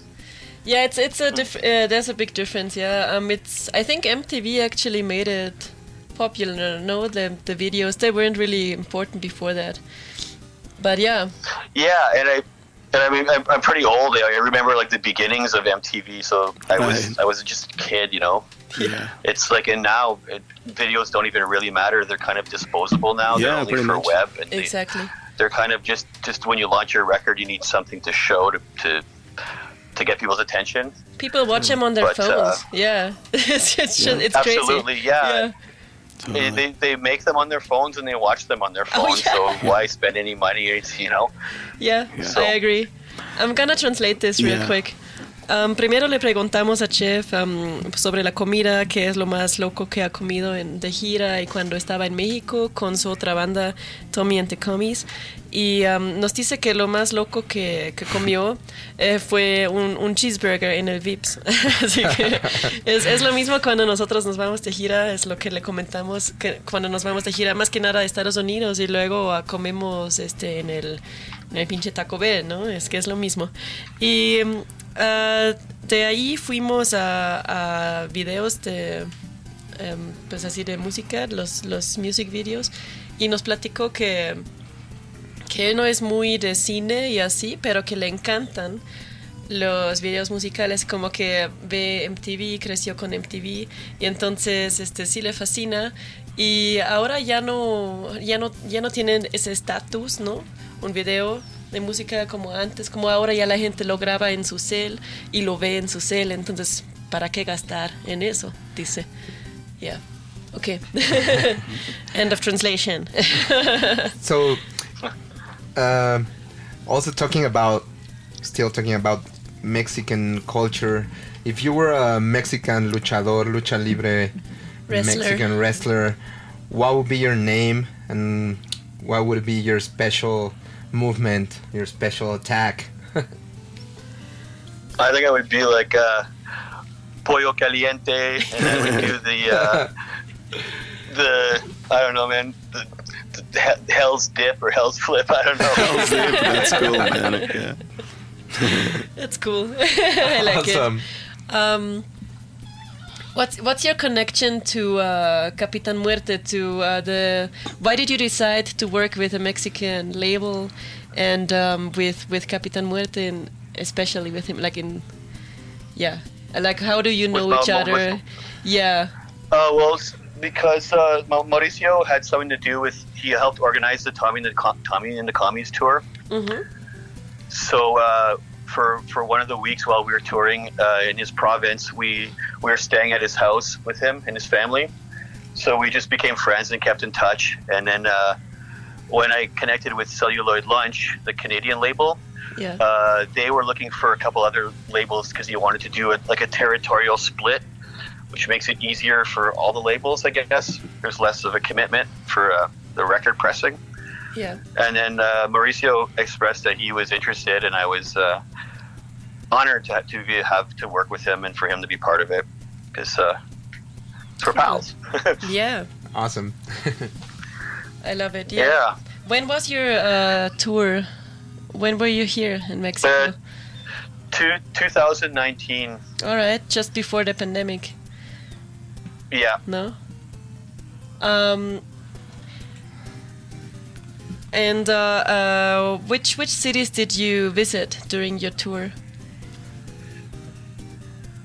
[0.65, 0.83] yeah.
[0.85, 2.75] It's it's a diff- uh, there's a big difference.
[2.75, 3.11] Yeah.
[3.15, 3.31] Um.
[3.31, 5.71] It's I think MTV actually made it
[6.15, 6.79] popular.
[6.79, 9.79] No, the the videos they weren't really important before that.
[10.81, 11.29] But yeah,
[11.75, 12.41] Yeah, and I.
[12.93, 14.17] And I mean, I'm, I'm pretty old.
[14.17, 17.19] I remember like the beginnings of MTV, so I was Right.
[17.19, 18.43] I was just a kid, you know.
[18.77, 22.03] Yeah, It's like, and now it, videos don't even really matter.
[22.03, 23.37] They're kind of disposable now.
[23.37, 24.05] Yeah, They're only pretty for much.
[24.07, 25.03] web, and they, exactly.
[25.37, 28.51] they're kind of just just when you launch your record, you need something to show
[28.51, 29.01] to to,
[30.01, 30.91] to get people's attention.
[31.17, 32.65] People watch them on their But, uh, phones.
[32.73, 35.07] yeah, it's it's, just, it's Absolutely, crazy.
[35.07, 35.29] yeah.
[35.33, 35.51] yeah.
[36.27, 39.05] They, they, they make them on their phones and they watch them on their Oh,
[39.07, 39.25] phones.
[39.25, 39.33] yeah.
[39.33, 40.67] So why spend any money?
[40.67, 41.29] It's, you know.
[41.79, 42.87] Yeah, So- I agree.
[43.39, 44.65] I'm gonna translate this real Yeah.
[44.67, 44.93] quick.
[45.75, 47.33] Primero le preguntamos a Chef
[47.95, 51.47] sobre la comida, qué es lo más loco que ha comido en, de gira y
[51.47, 53.75] cuando estaba en México con su otra banda,
[54.11, 55.05] Tommy and the Commies.
[55.51, 58.57] Y nos dice que lo más loco que, comió
[58.97, 61.39] eh, fue un, cheeseburger en el Vips.
[61.83, 62.39] Así que
[62.85, 66.61] es, lo mismo cuando nosotros nos vamos de gira, es lo que le comentamos que
[66.63, 70.59] cuando nos vamos de gira, más que nada a Estados Unidos y luego comemos este
[70.59, 71.01] en el,
[71.51, 72.69] en el pinche Taco Bell, ¿no?
[72.69, 73.49] Es que es lo mismo.
[73.99, 74.37] Y
[74.95, 75.53] ah,
[75.87, 78.99] de ahí fuimos a, videos de,
[79.79, 82.71] em, pues así de música, los, los music videos,
[83.19, 84.37] y nos platicó que
[85.53, 88.79] que no es muy de cine y así, pero que le encantan
[89.49, 93.67] los videos musicales, como que ve MTV, creció con MTV
[93.99, 95.93] y entonces este sí le fascina
[96.37, 100.41] y ahora ya no ya no ya no tienen ese estatus, ¿no?
[100.81, 101.41] Un video
[101.71, 104.99] de música como antes, como ahora ya la gente lo graba en su cel
[105.31, 108.51] y lo ve en su cel, entonces ¿para qué gastar en eso?
[108.75, 109.05] Dice.
[109.79, 109.99] Yeah.
[110.53, 110.79] Okay.
[112.13, 113.07] End of translation.
[114.21, 114.57] So,
[115.77, 116.19] uh,
[116.87, 117.83] also talking about,
[118.41, 119.21] still talking about
[119.63, 121.07] Mexican culture.
[121.45, 124.31] If you were a Mexican luchador, lucha libre,
[124.87, 125.19] Wrestler.
[125.19, 126.15] Mexican wrestler,
[126.69, 128.57] what would be your name and
[129.03, 130.53] what would be your special
[130.91, 132.89] movement, your special attack?
[134.99, 136.23] I think I would be like uh,
[137.23, 139.87] Pollo Caliente, and I would do the uh,
[141.15, 142.85] the I don't know, man, the,
[143.51, 145.29] the Hell's Dip or Hell's Flip.
[145.29, 145.73] I don't know.
[145.73, 146.39] hell's dip.
[146.39, 147.77] that's cool, man.
[148.59, 149.01] Yeah.
[149.15, 149.73] That's cool.
[149.77, 150.99] I like awesome.
[151.49, 151.55] it.
[151.55, 152.03] Um,
[153.33, 156.37] What's what's your connection to uh, Capitan Muerte?
[156.37, 160.69] To uh, the why did you decide to work with a Mexican label
[161.15, 164.57] and um, with with Capitan Muerte and especially with him?
[164.59, 165.01] Like in
[165.95, 166.19] yeah,
[166.59, 167.93] like how do you know With each Mau- other?
[167.93, 168.21] with-
[168.65, 169.07] yeah,
[169.51, 169.97] Uh, well,
[170.41, 174.75] because uh, Mauricio had something to do with he helped organize the Tommy and the
[174.83, 176.03] Tommy and the Commies tour.
[176.29, 176.61] hmm
[177.49, 178.35] So uh,
[178.71, 182.31] for for one of the weeks while we were touring uh, in his province, we
[182.61, 184.89] we were staying at his house with him and his family.
[185.53, 187.57] So we just became friends and kept in touch.
[187.69, 188.35] And then uh,
[189.09, 192.17] when I connected with Celluloid Lunch, the Canadian label,
[192.57, 196.11] yeah, uh, they were looking for a couple other labels because he wanted to do
[196.11, 197.61] it like a territorial split,
[198.29, 200.25] which makes it easier for all the labels.
[200.25, 203.77] I guess there's less of a commitment for uh, the record pressing.
[204.35, 204.57] Yeah.
[204.77, 208.41] And then uh, Mauricio expressed that he was interested, and I was uh,
[209.51, 211.97] honored to have, to be, have to work with him and for him to be
[211.97, 212.45] part of it
[212.87, 213.39] because uh,
[214.45, 214.95] we're pals.
[215.49, 216.53] Yeah, Awesome.
[218.05, 218.51] I love it.
[218.51, 218.65] Yeah.
[218.65, 218.95] yeah.
[219.27, 221.03] When was your uh, tour?
[221.71, 223.13] When were you here in Mexico?
[223.13, 223.31] Uh,
[224.31, 225.99] Two, 2019.
[226.23, 227.93] All right, just before the pandemic.
[229.31, 229.57] Yeah.
[229.67, 229.93] No.
[231.21, 231.81] Um.
[234.53, 238.91] And uh, uh, which which cities did you visit during your tour?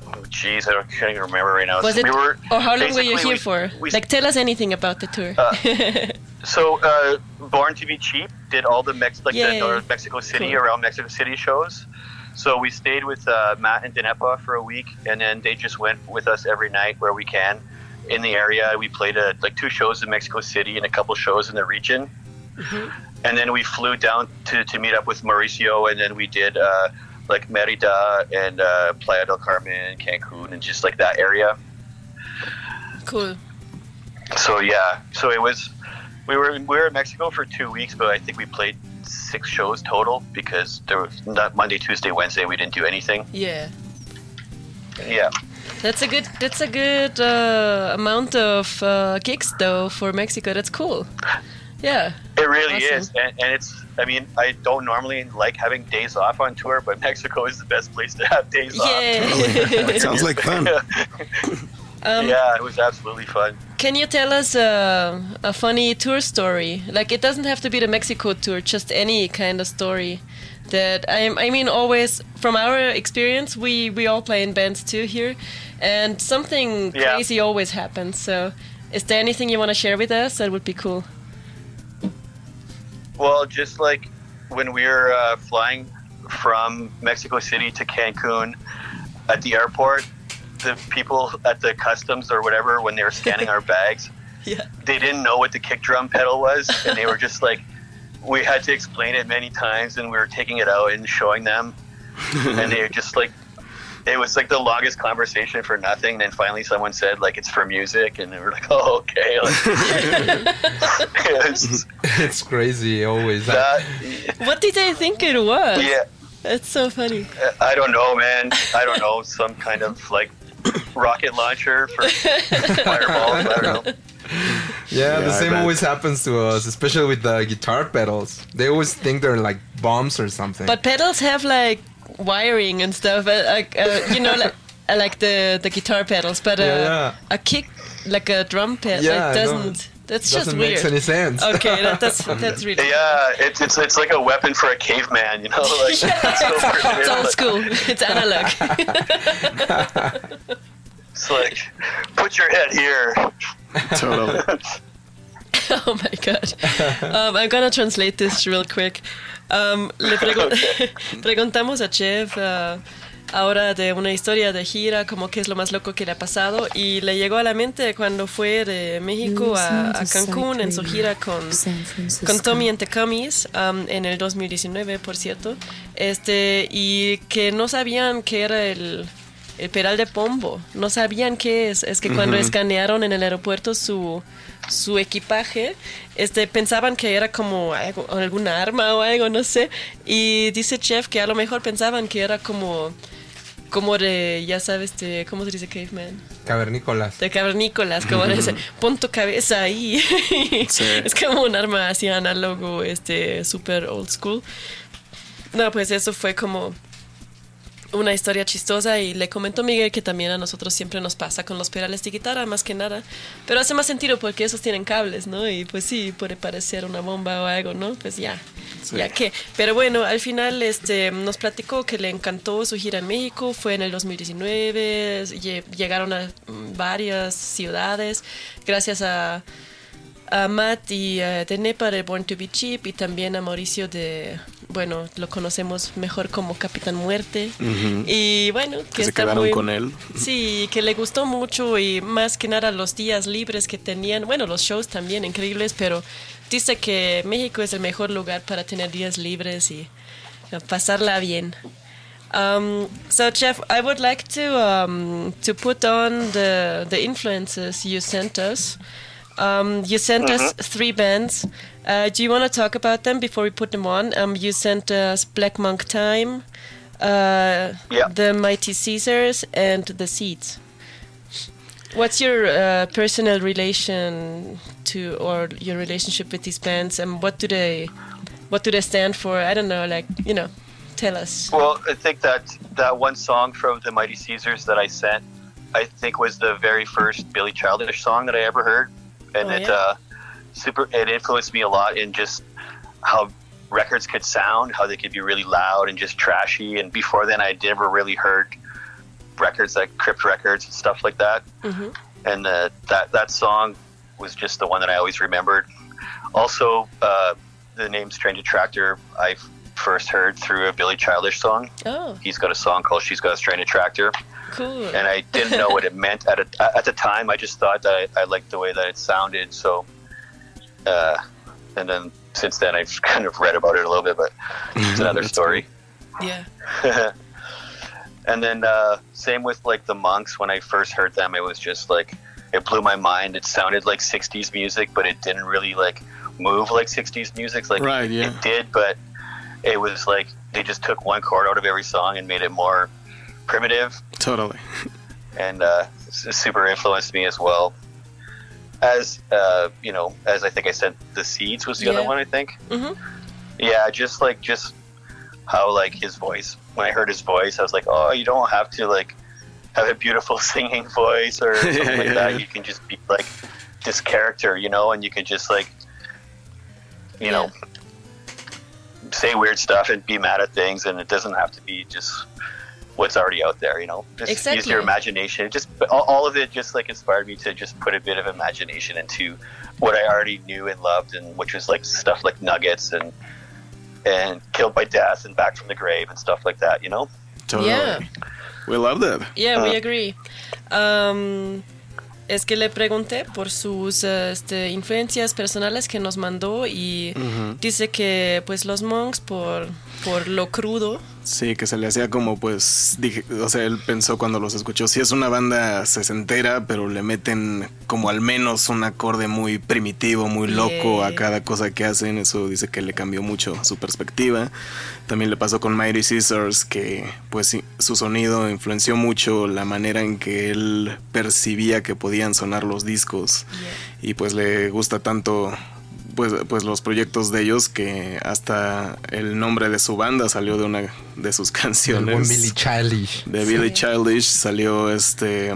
[0.09, 1.83] Oh, jeez, I can't even remember right now.
[1.83, 3.71] Was it we were, or how long were you here we- for?
[3.81, 5.35] we- like, tell us anything about the tour.
[5.39, 6.09] Uh,
[6.45, 9.59] So, uh, Born to Be Cheap did all the Mex- like Yay.
[9.59, 10.55] the Mexico City Cool.
[10.63, 11.87] around Mexico City shows.
[12.37, 15.81] So we stayed with uh, Matt and Dinepa for a week, and then they just
[15.81, 17.59] went with us every night where we can
[18.09, 18.75] in the area.
[18.79, 21.65] We played uh like two shows in Mexico City and a couple shows in the
[21.65, 22.09] region,
[22.57, 22.89] Mm-hmm.
[23.25, 26.57] and then we flew down to, to meet up with Mauricio, and then we did
[26.57, 26.89] uh,
[27.29, 31.57] like Merida and uh, Playa del Carmen, Cancun, and just like that area.
[33.05, 33.37] cool.
[34.37, 35.71] So yeah, so it was.
[36.27, 39.49] We were we were in Mexico for two weeks, but I think we played six
[39.49, 42.45] shows total because there was not Monday, Tuesday, Wednesday.
[42.45, 43.25] We didn't do anything.
[43.33, 43.69] Yeah,
[45.07, 45.31] Yeah,
[45.83, 50.53] that's a good that's a good uh, amount of uh, gigs though for Mexico.
[50.53, 51.07] That's cool.
[51.87, 52.12] Yeah.
[52.43, 52.99] it really Awesome.
[52.99, 53.68] is, and, and it's.
[53.99, 57.68] I mean, I don't normally like having days off on tour, but Mexico is the
[57.76, 59.99] best place to have days Yeah.
[60.07, 60.62] Sounds like fun.
[62.03, 63.57] um, yeah, it was absolutely fun.
[63.78, 66.82] Can you tell us uh, a funny tour story?
[66.99, 70.20] Like it doesn't have to be the Mexico tour, just any kind of story.
[70.70, 75.05] That I, I mean, always from our experience, we we all play in bands too
[75.07, 75.34] here,
[75.80, 77.14] and something Yeah.
[77.14, 78.18] crazy always happens.
[78.18, 78.53] So,
[78.93, 80.39] is there anything you want to share with us?
[80.39, 81.05] That would be cool.
[83.19, 84.09] Well, just like
[84.49, 85.91] when we were uh, flying
[86.29, 88.55] from Mexico City to Cancun
[89.29, 90.07] at the airport,
[90.62, 94.11] the people at the customs or whatever, when they were scanning our bags,
[94.45, 94.67] Yeah.
[94.85, 97.61] they didn't know what the kick drum pedal was, and they were just like,
[98.23, 101.45] we had to explain it many times, and we were taking it out and showing
[101.45, 101.75] them,
[102.35, 103.31] and they were just like.
[104.07, 106.15] It was like the longest conversation for nothing.
[106.15, 109.39] And then finally, someone said like it's for music, and they were like, "Oh, okay."
[109.43, 110.57] Like,
[111.51, 111.87] it's
[112.19, 113.47] it's crazy always.
[113.47, 113.83] that,
[114.39, 115.83] What did they think it was?
[115.83, 116.05] yeah,
[116.45, 117.27] it's so funny.
[117.61, 118.51] I don't know, man.
[118.75, 119.23] I don't know.
[119.23, 120.31] Some kind of like
[120.95, 123.47] rocket launcher for fireballs.
[123.47, 123.93] I don't know.
[124.91, 128.45] Yeah, the Yeah, I same always happens to us, especially with the guitar pedals.
[128.55, 130.67] They always think they're like bombs or something.
[130.67, 131.81] But pedals have like
[132.19, 134.55] wiring and stuff, uh, like uh, you know, like,
[134.89, 136.41] uh, like the the guitar pedals.
[136.41, 137.14] But uh, Yeah, yeah.
[137.31, 137.69] a kick,
[138.07, 139.91] like a drum pedal, Yeah, like, doesn't.
[140.07, 140.87] That's doesn't just make weird.
[140.87, 141.43] any sense.
[141.43, 142.87] Okay, that, that's that's really.
[142.89, 145.43] Yeah, it's it's it's like a weapon for a caveman.
[145.43, 147.62] You know, like it's so primitive, It's old but school.
[147.91, 148.47] It's analog.
[151.11, 151.59] It's like
[152.14, 153.14] put your head here.
[153.97, 154.41] Totally.
[155.87, 156.55] oh my god.
[157.03, 159.03] Um, I'm gonna translate this real quick.
[159.51, 160.53] Um, le pregun-
[161.23, 162.79] preguntamos a Jeff uh,
[163.33, 166.19] ahora de una historia de gira, como qué es lo más loco que le ha
[166.19, 170.73] pasado, y le llegó a la mente cuando fue de México a, a Cancún en
[170.73, 171.49] su gira con,
[172.25, 172.89] con Tommy and the
[173.55, 175.57] um, en el 2019, por cierto,
[175.95, 179.07] este, y que no sabían qué era el,
[179.59, 181.83] el pedal de pombo, no sabían qué es.
[181.83, 184.23] Es que cuando escanearon en el aeropuerto su,
[184.69, 185.75] su equipaje,
[186.17, 189.71] este, pensaban que era como algo- alguna arma o algo, no sé.
[190.05, 192.93] Y dice Chef que a lo mejor pensaban que era como,
[193.71, 196.21] como de, ya sabes, de, ¿cómo se dice caveman?
[196.45, 197.19] Cavernícolas.
[197.19, 200.01] De cavernícolas, como de ese, pon tu cabeza ahí.
[200.69, 200.85] Sí.
[201.05, 204.43] Es como un arma así análogo, este, super old school.
[205.53, 206.75] No, pues eso fue como
[207.97, 211.59] una historia chistosa y le comentó Miguel que también a nosotros siempre nos pasa con
[211.59, 213.03] los pedales de guitarra, más que nada.
[213.47, 215.49] Pero hace más sentido porque esos tienen cables, ¿no?
[215.49, 217.94] Y pues sí, puede parecer una bomba o algo, ¿no?
[217.94, 218.40] Pues ya,
[218.82, 218.97] Sí.
[218.97, 219.32] ya que.
[219.57, 223.74] Pero bueno, al final este, nos platicó que le encantó su gira en México, fue
[223.74, 228.22] en el 2019, lle- llegaron a mm, varias ciudades
[228.66, 229.42] gracias a
[230.31, 234.39] a Matt y a Nepa de Born to Be Cheap y también a Mauricio de,
[234.68, 237.51] bueno, lo conocemos mejor como Capitán Muerte.
[237.61, 238.05] Ujú.
[238.07, 239.93] Y bueno, Que se está quedaron muy- con él.
[240.16, 244.47] Sí, que le gustó mucho y más que nada los días libres que tenían, bueno,
[244.47, 246.03] los shows también increíbles, pero
[246.51, 249.89] dice que México es el mejor lugar para tener días libres y
[250.53, 251.55] uh, pasarla bien.
[252.35, 258.01] Um, so Jeff, I would like to um, to put on the the influences you
[258.01, 258.79] sent us.
[259.39, 261.47] Um, you sent us three bands.
[261.87, 264.16] Uh, do you want to talk about them before we put them on?
[264.16, 266.43] Um, you sent us Black Monk Time,
[267.01, 268.09] uh, Yeah.
[268.09, 270.59] the Mighty Caesars, and the Seeds.
[271.95, 277.47] What's your uh, personal relation to, or your relationship with these bands, and what do
[277.47, 277.89] they,
[278.49, 279.39] what do they stand for?
[279.39, 280.49] I don't know, like you know,
[280.97, 281.51] tell us.
[281.53, 285.24] Well, I think that that one song from the Mighty Caesars that I sent,
[285.74, 288.91] I think was the very first Billy Childish song that I ever heard,
[289.37, 289.72] and Oh, it yeah?
[289.72, 289.95] uh,
[290.53, 292.43] super it influenced me a lot in just
[293.03, 293.28] how
[293.70, 296.78] records could sound, how they could be really loud and just trashy.
[296.80, 298.55] And before then, I never really heard
[299.39, 301.43] records like Crypt Records and stuff like that.
[301.62, 301.95] Mhm.
[302.24, 303.76] And uh, that that song
[304.18, 305.66] was just the one that I always remembered.
[306.34, 307.34] Also, uh,
[307.74, 309.37] the name Strange Attractor I
[309.74, 311.70] first heard through a Billy Childish song.
[311.84, 314.11] Oh, He's got a song called "She's Got a Strange Attractor,"
[314.51, 314.84] cool.
[314.88, 317.30] and I didn't know what it meant at a, at the time.
[317.30, 319.53] I just thought that I, I liked the way that it sounded.
[319.53, 319.84] So,
[320.86, 321.16] uh,
[321.76, 324.32] and then since then, I've kind of read about it a little bit, but
[324.74, 325.66] it's another That's story.
[326.22, 326.44] yeah.
[328.26, 330.38] and then uh, same with like the monks.
[330.38, 332.12] When I first heard them, it was just like
[332.53, 333.36] it blew my mind.
[333.36, 336.03] It sounded like '60s music, but it didn't really like
[336.38, 337.70] move like '60s music.
[337.70, 338.28] Like Right, yeah.
[338.30, 338.97] it did, but
[339.62, 342.51] it was like they just took one chord out of every song and made it
[342.51, 342.88] more
[343.47, 344.59] primitive, Totally.
[345.39, 347.75] and uh, super influenced me as well.
[348.83, 352.19] As uh, you know, as I think I said, the seeds was the other one.
[352.19, 352.53] I think.
[352.69, 352.97] Mhm.
[353.59, 354.75] Yeah, just like just
[355.47, 356.57] how like his voice.
[356.75, 359.14] When I heard his voice, I was like, oh, you don't have to like
[359.75, 362.41] have a beautiful singing voice or something Yeah, like yeah, that.
[362.41, 363.25] You can just be like
[363.85, 365.69] this character, you know, and you can just like,
[367.21, 367.51] you know,
[369.12, 372.12] say weird stuff and be mad at things, and it doesn't have to be just
[372.97, 374.05] what's already out there, you know.
[374.16, 375.51] Just use your imagination.
[375.51, 378.26] Just all, all of it just like inspired me to just put a bit of
[378.26, 379.36] imagination into
[379.78, 383.12] what I already knew and loved, and which was like stuff like Nuggets and
[384.05, 387.09] and Killed by Death and Back from the Grave and stuff like that, you know.
[387.49, 387.70] Totally.
[387.70, 387.99] Yeah.
[388.68, 389.20] We love that.
[389.36, 389.78] Yeah, we Ah.
[389.78, 390.14] agree.
[390.70, 391.62] Um,
[392.28, 397.14] es que le pregunté por sus eh, este, influencias personales que nos mandó y
[397.61, 399.68] dice que pues los monks por,
[400.05, 401.01] por lo crudo.
[401.24, 404.86] Sí, que se le hacía como pues, dije, o sea, él pensó cuando los escuchó,
[404.86, 410.28] sí es una banda sesentera, pero le meten como al menos un acorde muy primitivo,
[410.28, 411.07] muy loco Yeah.
[411.09, 414.53] a cada cosa que hacen, eso dice que le cambió mucho su perspectiva.
[415.09, 420.18] También le pasó con Mighty Scissors, que pues su sonido influenció mucho la manera en
[420.18, 423.47] que él percibía que podían sonar los discos
[424.01, 425.53] y pues le gusta tanto
[426.17, 430.64] pues, pues los proyectos de ellos que hasta el nombre de su banda salió de
[430.64, 433.25] una de sus El buen canciones Billy Childish.
[433.27, 435.53] de Billy Childish salió este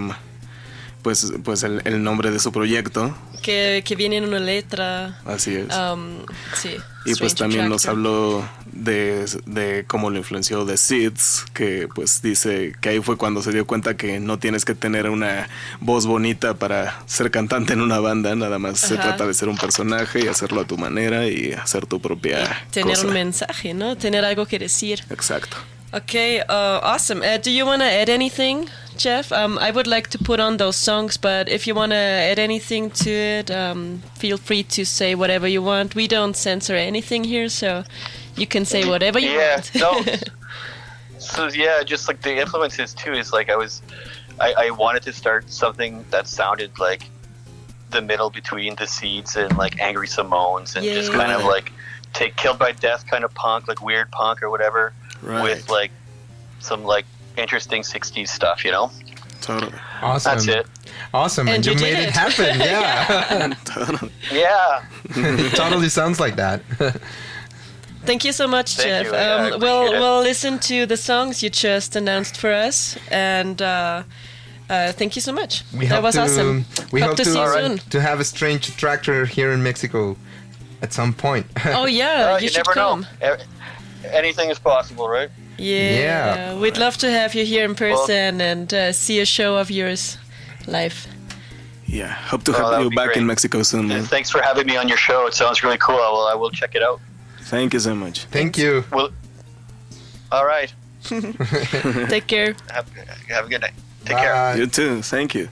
[1.02, 5.18] pues pues el, el nombre de su proyecto Que, que viene en una letra.
[5.24, 6.18] así es um,
[6.54, 6.76] sí.
[7.06, 12.74] y pues también nos habló de, de cómo lo influenció The Seeds, que pues dice
[12.80, 15.48] que ahí fue cuando se dio cuenta que no tienes que tener una
[15.80, 19.56] voz bonita para ser cantante en una banda, nada más se trata de ser un
[19.56, 23.06] personaje y hacerlo a tu manera y hacer tu propia Tener cosa.
[23.06, 23.96] un mensaje, ¿no?
[23.96, 25.02] Tener algo que decir.
[25.10, 25.56] Exacto.
[25.92, 27.20] Okay, uh, awesome.
[27.22, 29.32] Uh, do you want to add anything, Jeff?
[29.32, 32.38] Um, I would like to put on those songs, but if you want to add
[32.38, 35.96] anything to it, um, feel free to say whatever you want.
[35.96, 37.82] We don't censor anything here, so
[38.36, 39.74] you can say whatever you yeah, want.
[40.06, 40.12] no.
[41.18, 43.82] So yeah, just like the influences too is like I was,
[44.40, 47.02] I, I wanted to start something that sounded like
[47.90, 51.18] the middle between the Seeds and like Angry Simones and just Yeah.
[51.18, 51.72] kind of like
[52.14, 55.42] take Killed by Death kind of punk, like weird punk or whatever, Right.
[55.42, 55.90] with like
[56.60, 57.04] some like
[57.36, 58.90] interesting '60s stuff, you know.
[59.40, 59.72] Totally.
[60.02, 60.32] Awesome.
[60.32, 60.66] That's it.
[61.14, 61.48] Awesome.
[61.48, 62.10] And, And you, you made it it.
[62.10, 62.58] happen.
[62.70, 63.54] Yeah.
[63.64, 64.12] Totally.
[64.30, 64.84] Yeah.
[65.04, 66.62] it totally sounds like that.
[68.04, 69.06] Thank you so much, Thank Jeff.
[69.06, 72.96] you, I- I um, we'll we'll listen to the songs you just announced for us,
[73.10, 74.02] and uh,
[74.70, 75.64] uh, thank you so much.
[75.76, 76.64] We that was to, awesome.
[76.92, 77.64] We hope, to, to, see you Alright.
[77.64, 77.78] soon.
[77.90, 80.16] to have a strange tractor here in Mexico
[80.80, 81.46] at some point.
[81.66, 83.06] Oh yeah, Uh, you, you should never come.
[83.20, 83.36] know.
[84.04, 85.28] Anything is possible, right?
[85.58, 86.58] Yeah, Yeah.
[86.58, 90.16] we'd love to have you here in person and uh, see a show of yours
[90.66, 91.06] live.
[91.86, 93.16] Yeah, hope to Oh, have would you back great.
[93.18, 93.98] in Mexico soon, man.
[93.98, 95.26] And thanks for having me on your show.
[95.26, 95.96] It sounds really cool.
[95.96, 97.00] I will, I will check it out.
[97.42, 98.24] Thank you so much.
[98.26, 98.84] Thank you.
[98.92, 99.10] Well,
[100.32, 100.72] all right.
[101.04, 102.54] Take care.
[102.70, 102.88] Have,
[103.28, 103.72] have a good night.
[104.04, 104.56] Take care.
[104.56, 105.02] You too.
[105.02, 105.48] Thank you.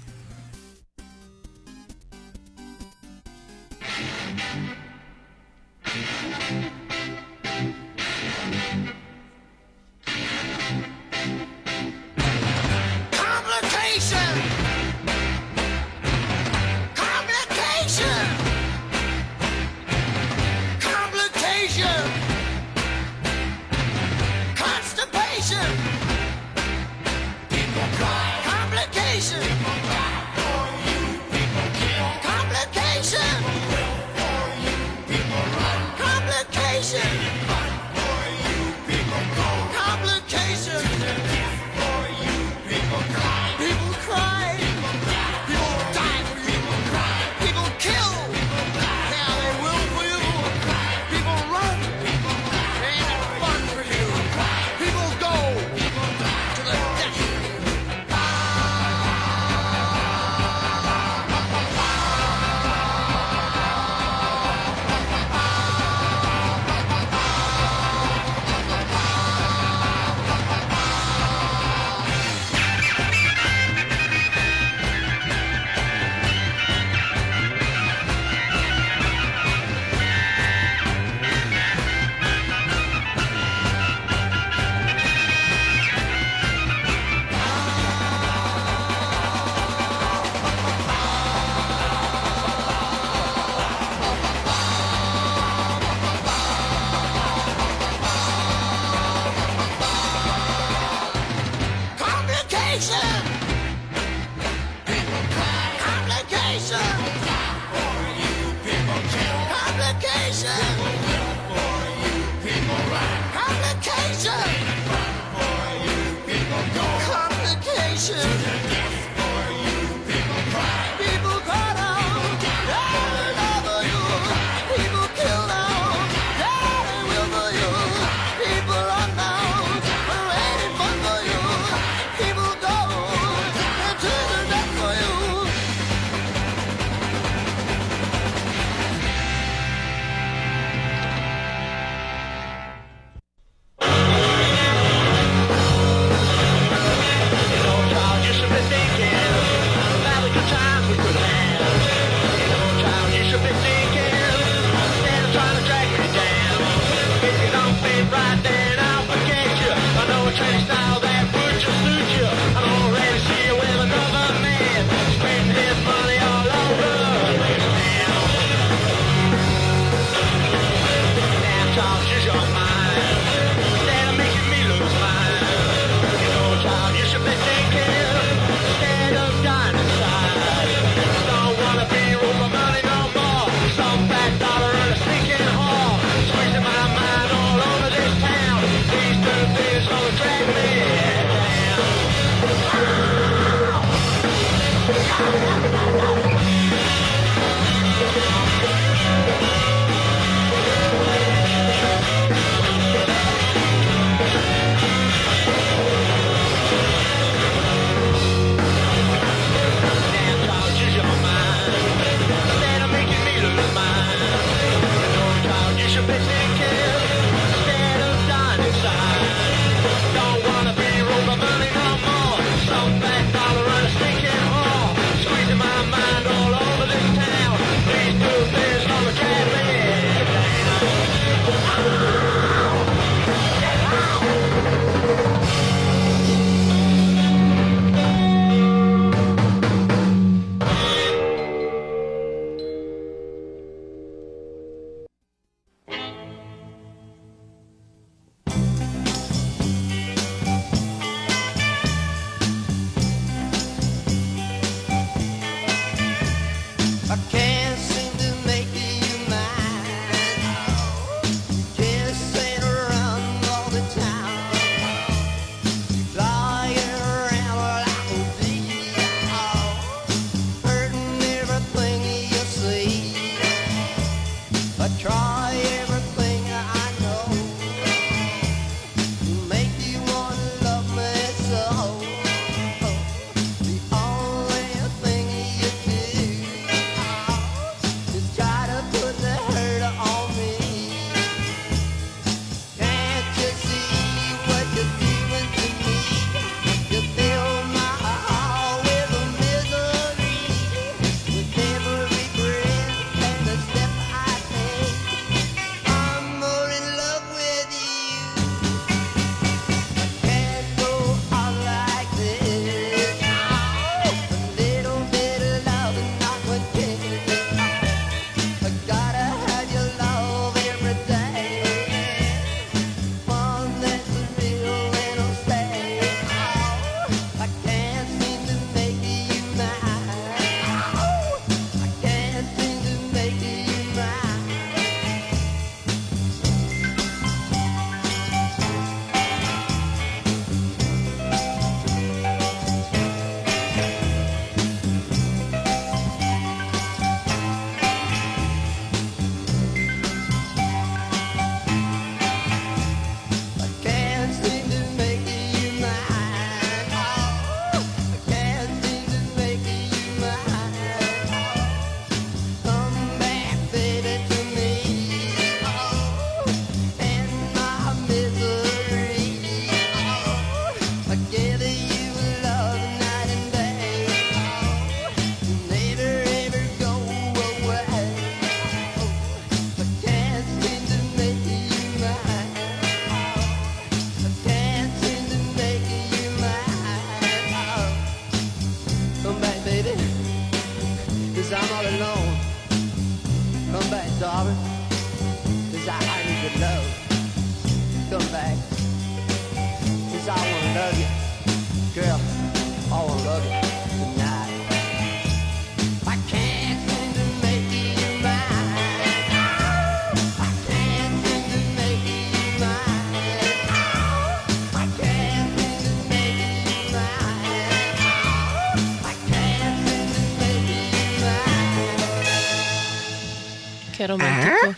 [424.09, 424.75] Romántico.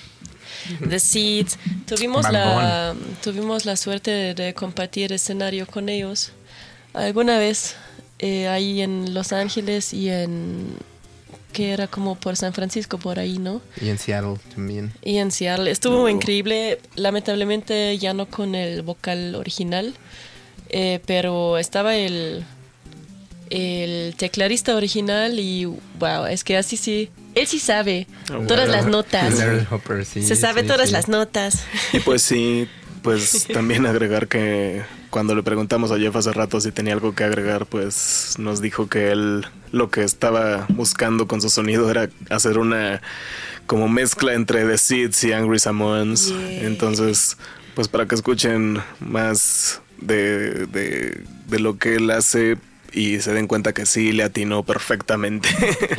[0.88, 1.58] The Seeds.
[1.86, 6.32] Tuvimos la, tuvimos la suerte de, de compartir escenario con ellos
[6.92, 7.76] alguna vez
[8.18, 10.76] eh, ahí en Los Ángeles y en
[11.52, 13.60] que era como por San Francisco por ahí, ¿no?
[13.80, 14.92] Y en Seattle también.
[15.02, 15.68] Y en Seattle.
[15.70, 19.94] Estuvo increíble, lamentablemente ya no con el vocal original,
[20.68, 22.44] eh, pero estaba el,
[23.48, 28.86] el teclarista original y wow, es que así sí, él sí sabe Ah, todas las
[28.86, 29.38] notas.
[29.38, 30.92] Larry Hopper, sí, Se sabe sí, todas sí.
[30.92, 31.64] las notas.
[31.92, 32.68] Y pues sí,
[33.02, 37.24] pues también agregar que cuando le preguntamos a Jeff hace rato si tenía algo que
[37.24, 42.58] agregar, pues nos dijo que él lo que estaba buscando con su sonido era hacer
[42.58, 43.00] una
[43.66, 46.28] como mezcla entre The Seeds y Angry Samoans.
[46.28, 46.66] Yeah.
[46.66, 47.36] Entonces,
[47.74, 52.56] pues para que escuchen más de, de, de lo que él hace
[52.92, 55.48] y se den cuenta que sí le atinó perfectamente.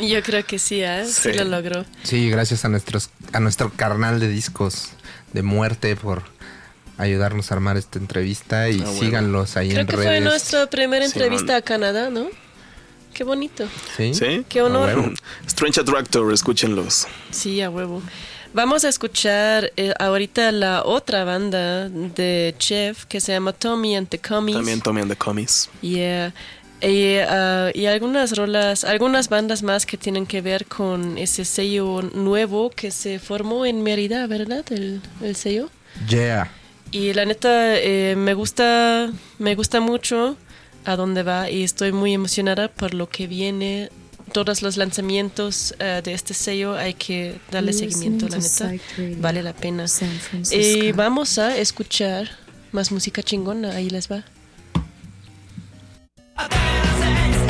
[0.06, 1.04] Yo creo que sí, ¿eh?
[1.06, 1.38] sí Sí.
[1.38, 1.84] lo logró.
[2.02, 4.90] Sí, gracias a nuestros a nuestro carnal de discos
[5.32, 6.22] de muerte por
[6.98, 9.00] ayudarnos a armar esta entrevista y Ah, bueno.
[9.00, 10.08] síganlos ahí Creo en que redes.
[10.08, 12.26] fue nuestra primera Sí, entrevista a Canadá, ¿no?
[13.14, 13.66] Qué bonito.
[13.96, 14.14] ¿Sí?
[14.14, 14.44] ¿Sí?
[14.48, 14.88] Qué honor.
[14.90, 15.14] Ah, bueno.
[15.46, 17.06] Strange Attractor, escúchenlos.
[17.30, 18.02] Sí, a huevo.
[18.54, 24.08] Vamos a escuchar eh, ahorita la otra banda de Jeff que se llama Tommy and
[24.08, 24.56] the Commies.
[24.56, 25.70] También Tommy and the Commies.
[25.80, 26.34] Yeah.
[26.82, 32.02] Y, ah, y algunas rolas, algunas bandas más que tienen que ver con ese sello
[32.02, 34.64] nuevo que se formó en Mérida, ¿verdad?
[34.70, 35.70] El, el sello.
[36.08, 36.50] Yeah.
[36.90, 40.36] Y la neta eh, me gusta, me gusta mucho
[40.84, 43.88] a dónde va y estoy muy emocionada por lo que viene.
[44.32, 48.72] Todos los lanzamientos eh, de este sello hay que darle seguimiento, la neta.
[49.18, 49.86] Vale la pena.
[50.50, 52.28] Y vamos a escuchar
[52.72, 54.24] más música chingona, ahí les va.
[56.50, 57.41] I say.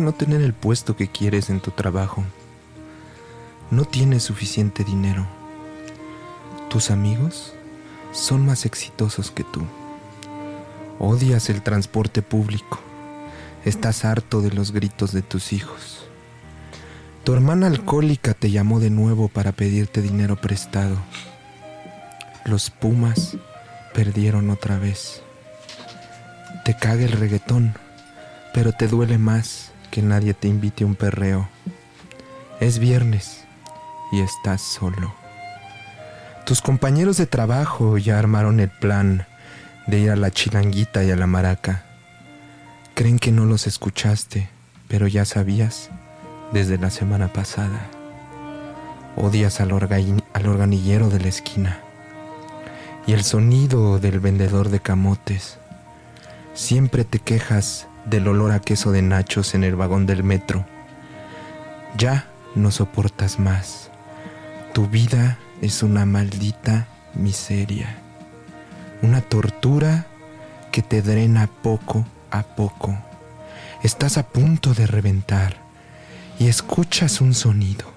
[0.00, 2.24] no tener el puesto que quieres en tu trabajo?
[3.70, 5.26] No tienes suficiente dinero.
[6.68, 7.52] Tus amigos
[8.12, 9.62] son más exitosos que tú.
[10.98, 12.80] Odias el transporte público.
[13.64, 16.06] Estás harto de los gritos de tus hijos.
[17.24, 20.96] Tu hermana alcohólica te llamó de nuevo para pedirte dinero prestado.
[22.44, 23.38] Los Pumas
[23.94, 25.22] perdieron otra vez.
[26.64, 27.74] Te caga el reggaetón,
[28.52, 29.63] pero te duele más
[29.94, 31.48] que nadie te invite a un perreo.
[32.58, 33.44] Es viernes
[34.10, 35.14] y estás solo.
[36.44, 39.24] Tus compañeros de trabajo ya armaron el plan
[39.86, 41.84] de ir a la chilanguita y a la maraca.
[42.94, 44.48] Creen que no los escuchaste,
[44.88, 45.90] pero ya sabías
[46.52, 47.86] desde la semana pasada.
[49.14, 51.78] Odias al, al organillero de la esquina
[53.06, 55.58] y el sonido del vendedor de camotes.
[56.52, 60.66] Siempre te quejas del olor a queso de nachos en el vagón del metro.
[61.96, 63.90] Ya no soportas más.
[64.72, 67.96] Tu vida es una maldita miseria.
[69.02, 70.06] Una tortura
[70.72, 72.96] que te drena poco a poco.
[73.82, 75.56] Estás a punto de reventar
[76.38, 77.92] y escuchas un sonido.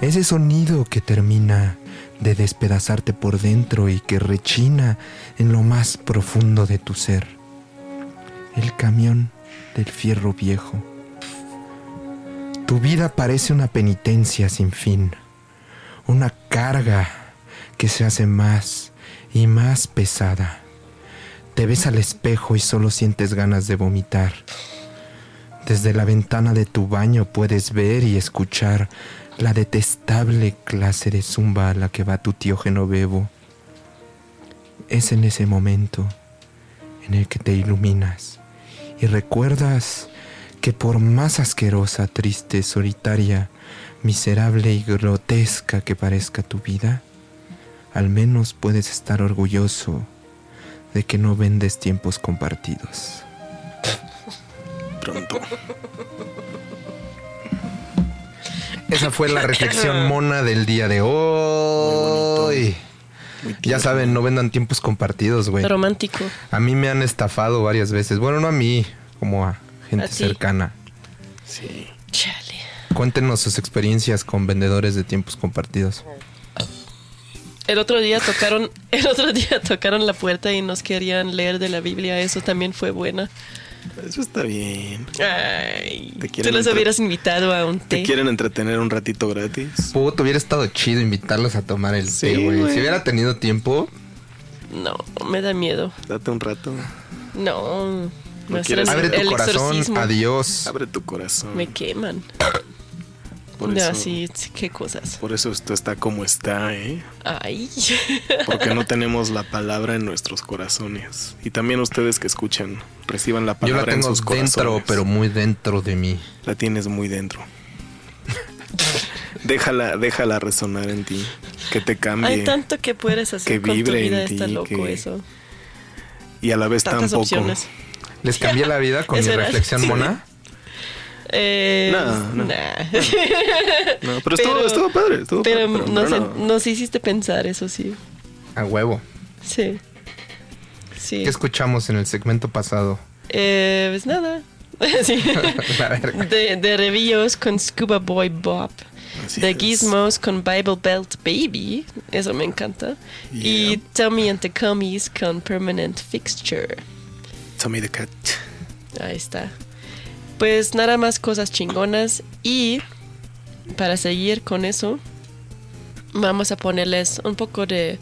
[0.00, 1.76] Ese sonido que termina
[2.20, 4.98] de despedazarte por dentro y que rechina
[5.38, 7.43] en lo más profundo de tu ser
[8.56, 9.32] el camión
[9.74, 10.80] del fierro viejo.
[12.66, 15.10] Tu vida parece una penitencia sin fin,
[16.06, 17.08] una carga
[17.76, 18.92] que se hace más
[19.32, 20.60] y más pesada.
[21.54, 24.32] Te ves al espejo y solo sientes ganas de vomitar.
[25.66, 28.88] Desde la ventana de tu baño puedes ver y escuchar
[29.36, 33.28] la detestable clase de zumba a la que va tu tío Genovevo.
[34.88, 36.08] Es en ese momento
[37.08, 38.40] en el que te iluminas
[39.00, 40.08] y recuerdas
[40.60, 43.50] que por más asquerosa, triste, solitaria,
[44.02, 47.02] miserable y grotesca que parezca tu vida,
[47.92, 50.06] al menos puedes estar orgulloso
[50.94, 53.22] de que no vendes tiempos compartidos.
[55.00, 55.40] Pronto.
[58.88, 62.76] Esa fue la reflexión mona del día de hoy.
[63.62, 65.64] Ya saben, no vendan tiempos compartidos, güey.
[65.64, 66.24] Romántico.
[66.50, 68.18] A mí me han estafado varias veces.
[68.18, 68.86] Bueno, no a mí,
[69.20, 69.58] como a
[69.90, 70.72] gente A cercana.
[71.46, 71.88] Sí.
[72.10, 72.54] Chale.
[72.94, 76.04] Cuéntenos sus experiencias con vendedores de tiempos compartidos.
[77.66, 81.68] El otro día tocaron, el otro día tocaron la puerta y nos querían leer de
[81.68, 82.20] la Biblia.
[82.20, 83.30] Eso también fue buena.
[84.06, 85.06] Eso está bien.
[85.20, 88.02] Ay, Te tú quieren, los hubieras invitado a un te té.
[88.02, 89.90] quieren entretener un ratito gratis.
[89.92, 92.72] Puto, hubiera estado chido invitarlos a tomar el Sí, té, güey.
[92.72, 93.88] Si hubiera tenido tiempo,
[94.72, 94.96] No,
[95.30, 95.92] me da miedo.
[96.08, 96.72] Date un rato.
[97.34, 98.10] No.
[98.66, 99.54] Quieres- abre tu el corazón.
[99.54, 99.98] exorcismo.
[99.98, 100.66] Adiós.
[100.66, 101.56] Abre tu corazón.
[101.56, 102.22] Me queman.
[103.58, 105.16] Por no, eso, sí, sí, qué cosas.
[105.18, 107.02] por eso esto está como está, ¿eh?
[107.24, 107.70] Ay.
[108.46, 111.36] Porque no tenemos la palabra en nuestros corazones.
[111.44, 114.84] Y también ustedes que escuchan, reciban la Yo palabra la tengo en sus dentro, corazones.
[114.86, 116.20] pero muy dentro de mí.
[116.44, 117.40] La tienes muy dentro.
[119.44, 121.24] déjala, déjala resonar en ti.
[121.70, 122.28] Que te cambie.
[122.30, 124.24] Hay tanto que puedes hacer Que con tu vibre en vida.
[124.26, 125.20] ti, Está loco que- eso.
[126.40, 127.22] Y a la vez Tantas tampoco.
[127.22, 127.66] opciones.
[128.22, 129.86] ¿Les cambié la vida con mi reflexión sí.
[129.86, 130.24] mona?
[131.34, 132.44] Eh, No, no.
[132.44, 132.54] nah.
[134.02, 135.22] No, pero, estuvo, estuvo padre.
[135.22, 136.46] Estuvo pero padre, nos, pero no.
[136.46, 137.94] nos hiciste pensar, eso sí.
[138.54, 139.00] A huevo.
[139.42, 139.78] Sí.
[140.98, 141.22] Sí.
[141.24, 142.98] ¿Qué escuchamos en el segmento pasado?
[143.28, 144.42] Eh, pues nada.
[145.04, 145.22] Sí.
[145.78, 146.24] La verga.
[146.24, 148.70] de, de revíos con Scuba Boy Bob.
[149.24, 149.56] Así de es.
[149.56, 151.86] Gizmos con Bible Belt Baby.
[152.10, 152.96] Eso me encanta.
[153.32, 156.76] Y Tommy and the Commies con Permanent Fixture.
[157.62, 158.08] Tommy the Cat.
[159.00, 159.50] Ahí está.
[160.38, 162.22] Pues nada más cosas chingonas.
[162.42, 162.80] Y
[163.76, 164.98] para seguir con eso,
[166.12, 167.98] vamos a ponerles un poco de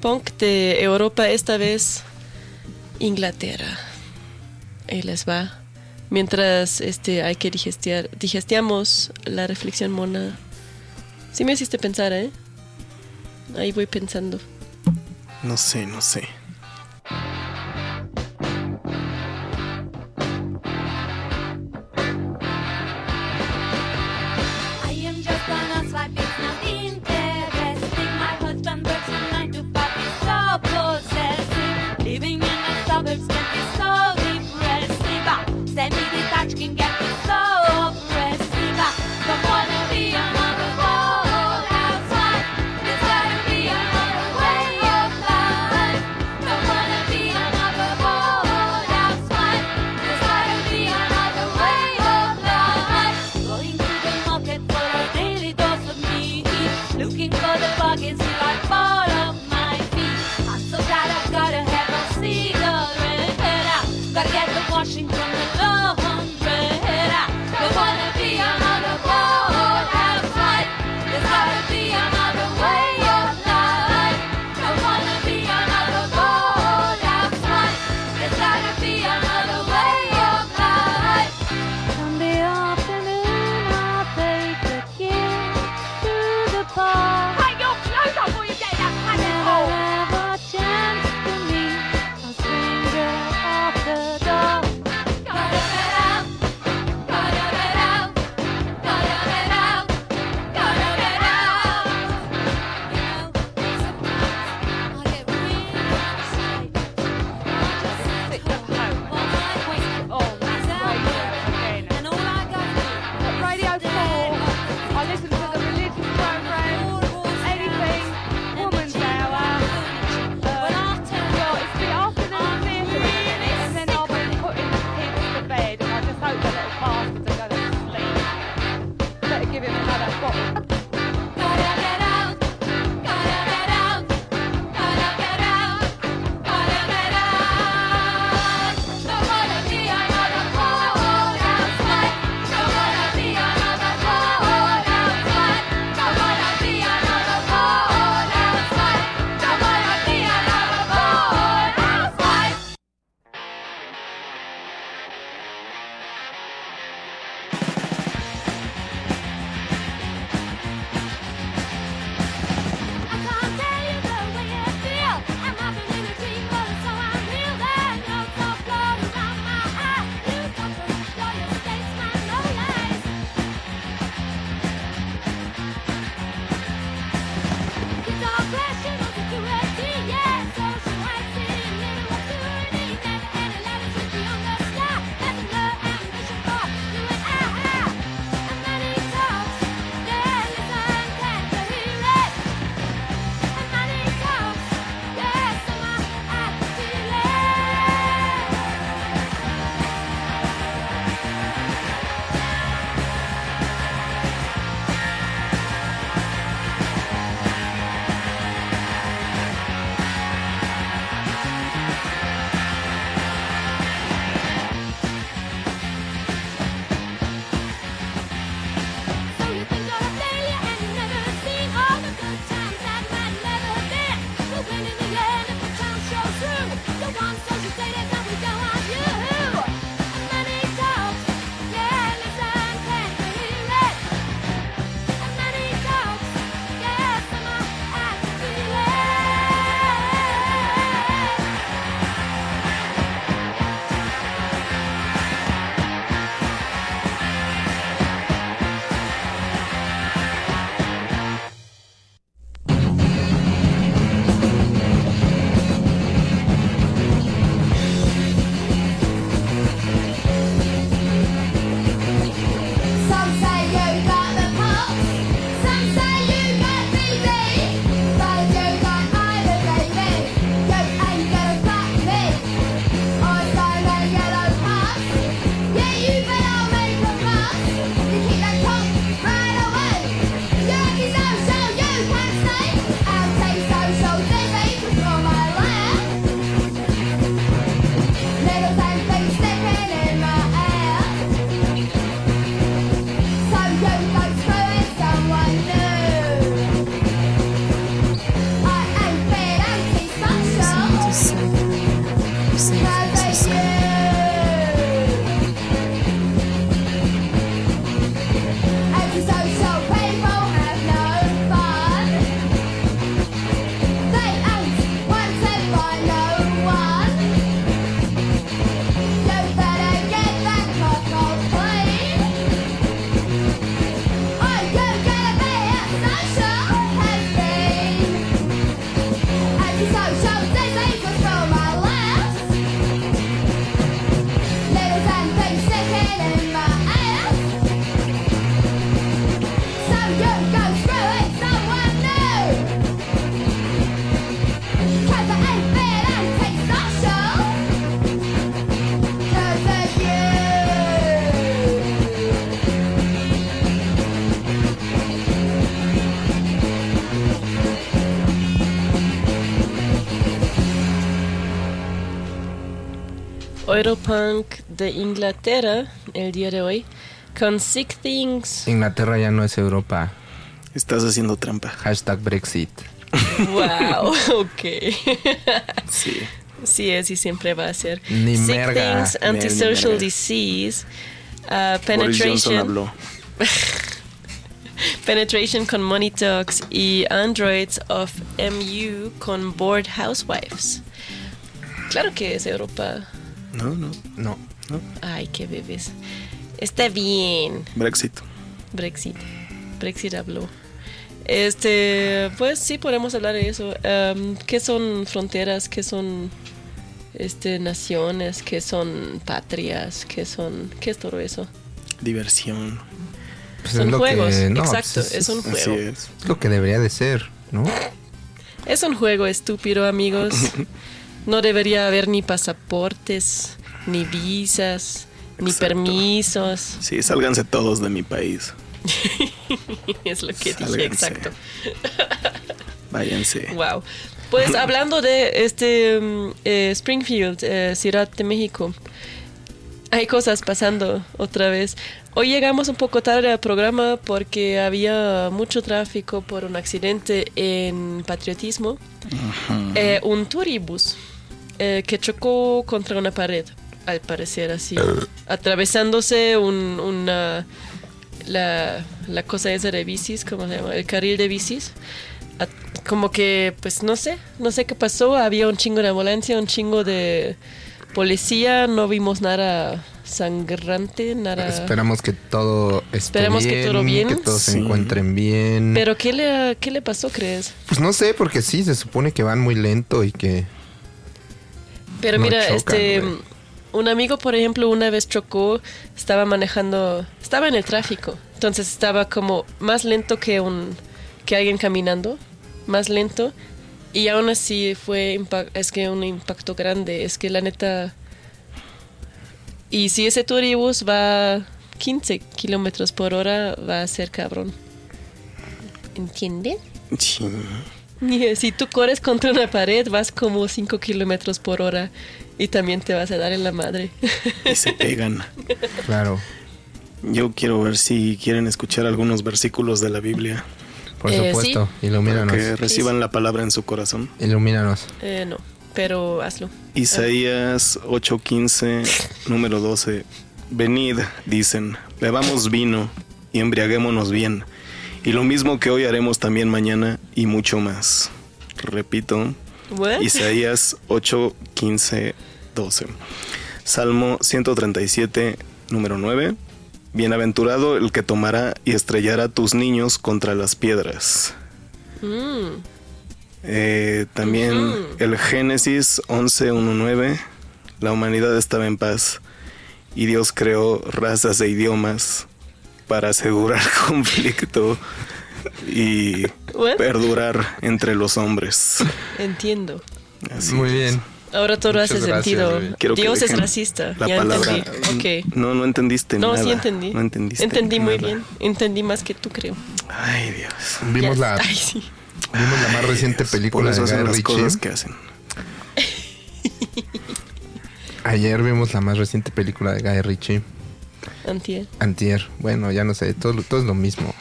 [0.00, 2.02] punk de Europa, esta vez
[2.98, 3.78] Inglaterra.
[4.88, 5.58] Ahí les va.
[6.10, 10.38] Mientras este hay que digestiar, digestiamos la reflexión mona.
[11.32, 12.30] Sí me hiciste pensar, ¿eh?
[13.56, 14.38] Ahí voy pensando.
[15.42, 16.28] No sé, no sé.
[363.82, 366.84] Europunk de Inglaterra el día de hoy
[367.36, 368.68] con Sick Things.
[368.68, 370.12] Inglaterra ya no es Europa.
[370.72, 371.68] Estás haciendo trampa.
[371.68, 372.70] Hashtag Brexit.
[373.40, 374.60] Wow, ok.
[375.90, 376.20] Sí.
[376.62, 378.00] Sí, así siempre va a ser.
[378.08, 379.02] Ni Sick merga.
[379.02, 379.98] Things, Ni Antisocial.
[379.98, 380.86] Disease,
[381.46, 382.92] uh, Penetration, habló.
[385.04, 390.82] Penetration con Money Talks y Androids of MU con Bored Housewives.
[391.90, 393.08] Claro que es Europa.
[393.70, 394.38] No, no.
[394.70, 394.80] No.
[395.00, 395.90] Ay, qué bebés.
[396.58, 397.64] Está bien.
[397.76, 398.12] Brexit.
[398.72, 399.16] Brexit.
[399.78, 400.48] Brexit habló.
[401.24, 403.74] Este, pues sí podemos hablar de eso.
[403.82, 405.68] Em, ¿Qué son fronteras?
[405.68, 406.30] ¿Qué son
[407.14, 408.42] este naciones?
[408.42, 410.04] ¿Qué son patrias?
[410.06, 411.46] ¿Qué son qué es todo eso?
[412.00, 412.80] Diversión.
[413.62, 415.74] Pues Son es lo juegos, que, no, exacto, pues es un Así juego.
[415.74, 416.10] es.
[416.20, 417.62] es lo que debería de ser, ¿no?
[418.66, 420.34] Es un juego estúpido, amigos.
[421.26, 425.06] No debería haber ni pasaportes, ni visas,
[425.38, 426.78] ni permisos.
[426.80, 428.54] Sí, sálganse todos de mi país.
[430.04, 431.30] es lo que dije, exacto.
[432.90, 433.48] Váyanse.
[433.54, 433.82] Wow.
[434.30, 438.74] Pues hablando de este mm, eh, Springfield, eh, Ciudad de México,
[439.90, 441.76] hay cosas pasando otra vez.
[442.14, 448.02] Hoy llegamos un poco tarde al programa porque había mucho tráfico por un accidente en
[448.06, 448.78] Patriotismo.
[449.74, 450.96] Eh, un turibus
[451.64, 453.44] eh, que chocó contra una pared,
[453.86, 454.76] al parecer así,
[455.28, 457.46] atravesándose un, una,
[458.26, 460.74] la, la cosa esa de bicis, ¿cómo se llama?
[460.74, 461.72] El carril de bicis.
[462.38, 462.48] A-
[462.88, 465.14] como que, pues no sé, no sé qué pasó.
[465.16, 467.36] Había un chingo de ambulancia, un chingo de
[467.94, 471.48] policía, no vimos nada sangrante, nada.
[471.48, 474.08] Esperamos que todo esté Esperemos que todo bien.
[474.08, 475.72] que todos se encuentren bien.
[475.74, 477.52] Pero ¿qué le, ¿qué le pasó, crees?
[477.66, 480.44] Pues no sé, porque sí, se supone que van muy lento y que...
[482.02, 483.02] Pero No mira, chocan, este,
[483.72, 485.60] un amigo, por ejemplo, una vez chocó,
[485.96, 490.76] estaba manejando, estaba en el tráfico, entonces estaba como más lento que un,
[491.24, 492.18] que alguien caminando,
[492.66, 493.32] más lento,
[493.94, 495.18] y aún así fue,
[495.54, 497.94] es que un impacto grande, es que la neta,
[499.70, 501.46] y si ese turibus va
[501.78, 504.52] 15 kilómetros por hora, va a ser cabrón.
[505.94, 506.58] ¿Entiende?
[506.98, 507.26] Sí.
[508.36, 511.90] Si tú corres contra una pared, vas como 5 kilómetros por hora
[512.38, 513.90] y también te vas a dar en la madre.
[514.50, 515.22] Y se pegan.
[515.86, 516.20] Claro,
[517.02, 520.44] Yo quiero ver si quieren escuchar algunos versículos de la Biblia.
[521.00, 521.68] por Eh, supuesto.
[521.80, 521.86] sí.
[521.88, 522.32] Ilumínanos.
[522.34, 524.08] Que reciban la palabra en su corazón.
[524.20, 524.86] Ilumínanos.
[525.02, 525.38] Eh, no,
[525.74, 526.48] pero hazlo.
[526.74, 528.82] Isaías 8:15,
[529.28, 530.04] número 12.
[530.50, 532.90] Venid, dicen, bebamos vino
[533.32, 534.44] y embriaguémonos bien.
[535.04, 538.10] Y lo mismo que hoy haremos también mañana y mucho más.
[538.56, 539.34] Repito,
[539.70, 540.00] What?
[540.00, 542.14] Isaías 8, 15,
[542.54, 542.86] 12.
[543.64, 545.36] Salmo 137,
[545.70, 546.34] número 9.
[546.94, 551.34] Bienaventurado el que tomará y estrellará tus niños contra las piedras.
[552.02, 552.60] Mm,
[553.44, 554.76] Eh, también Ujú.
[555.00, 557.18] el Génesis 11.1.9.
[557.80, 559.20] La humanidad estaba en paz
[559.96, 562.28] y Dios creó razas e idiomas
[562.92, 564.76] para asegurar conflicto
[565.66, 566.76] y What?
[566.76, 568.84] perdurar entre los hombres.
[569.18, 569.80] entiendo.
[570.30, 570.74] Así Muy es.
[570.74, 571.00] bien.
[571.32, 572.76] Ahora todo Muchas hace gracias, sentido.
[572.78, 573.94] Quiero Dios es racista.
[573.98, 574.56] La ya palabra.
[574.58, 575.20] entendí.
[575.24, 575.36] Ok.
[575.36, 576.44] No, no entendiste No, nada.
[576.44, 576.90] sí entendí.
[576.92, 577.44] No entendiste.
[577.44, 578.08] Entendí muy nada.
[578.08, 578.24] bien.
[578.40, 579.56] Entendí más que tú, creo.
[579.88, 580.52] Ay, Dios.
[580.92, 581.82] Vimos Ya- la, Ay, sí.
[582.34, 584.94] vimos la más reciente Por película eso de hacen las cosas que hacen.
[588.04, 590.42] Ayer vimos la más reciente película de Guy Ritchie.
[591.26, 591.66] Antier.
[591.78, 592.28] Antier.
[592.38, 594.14] Bueno, ya no sé, todo, todo es lo mismo.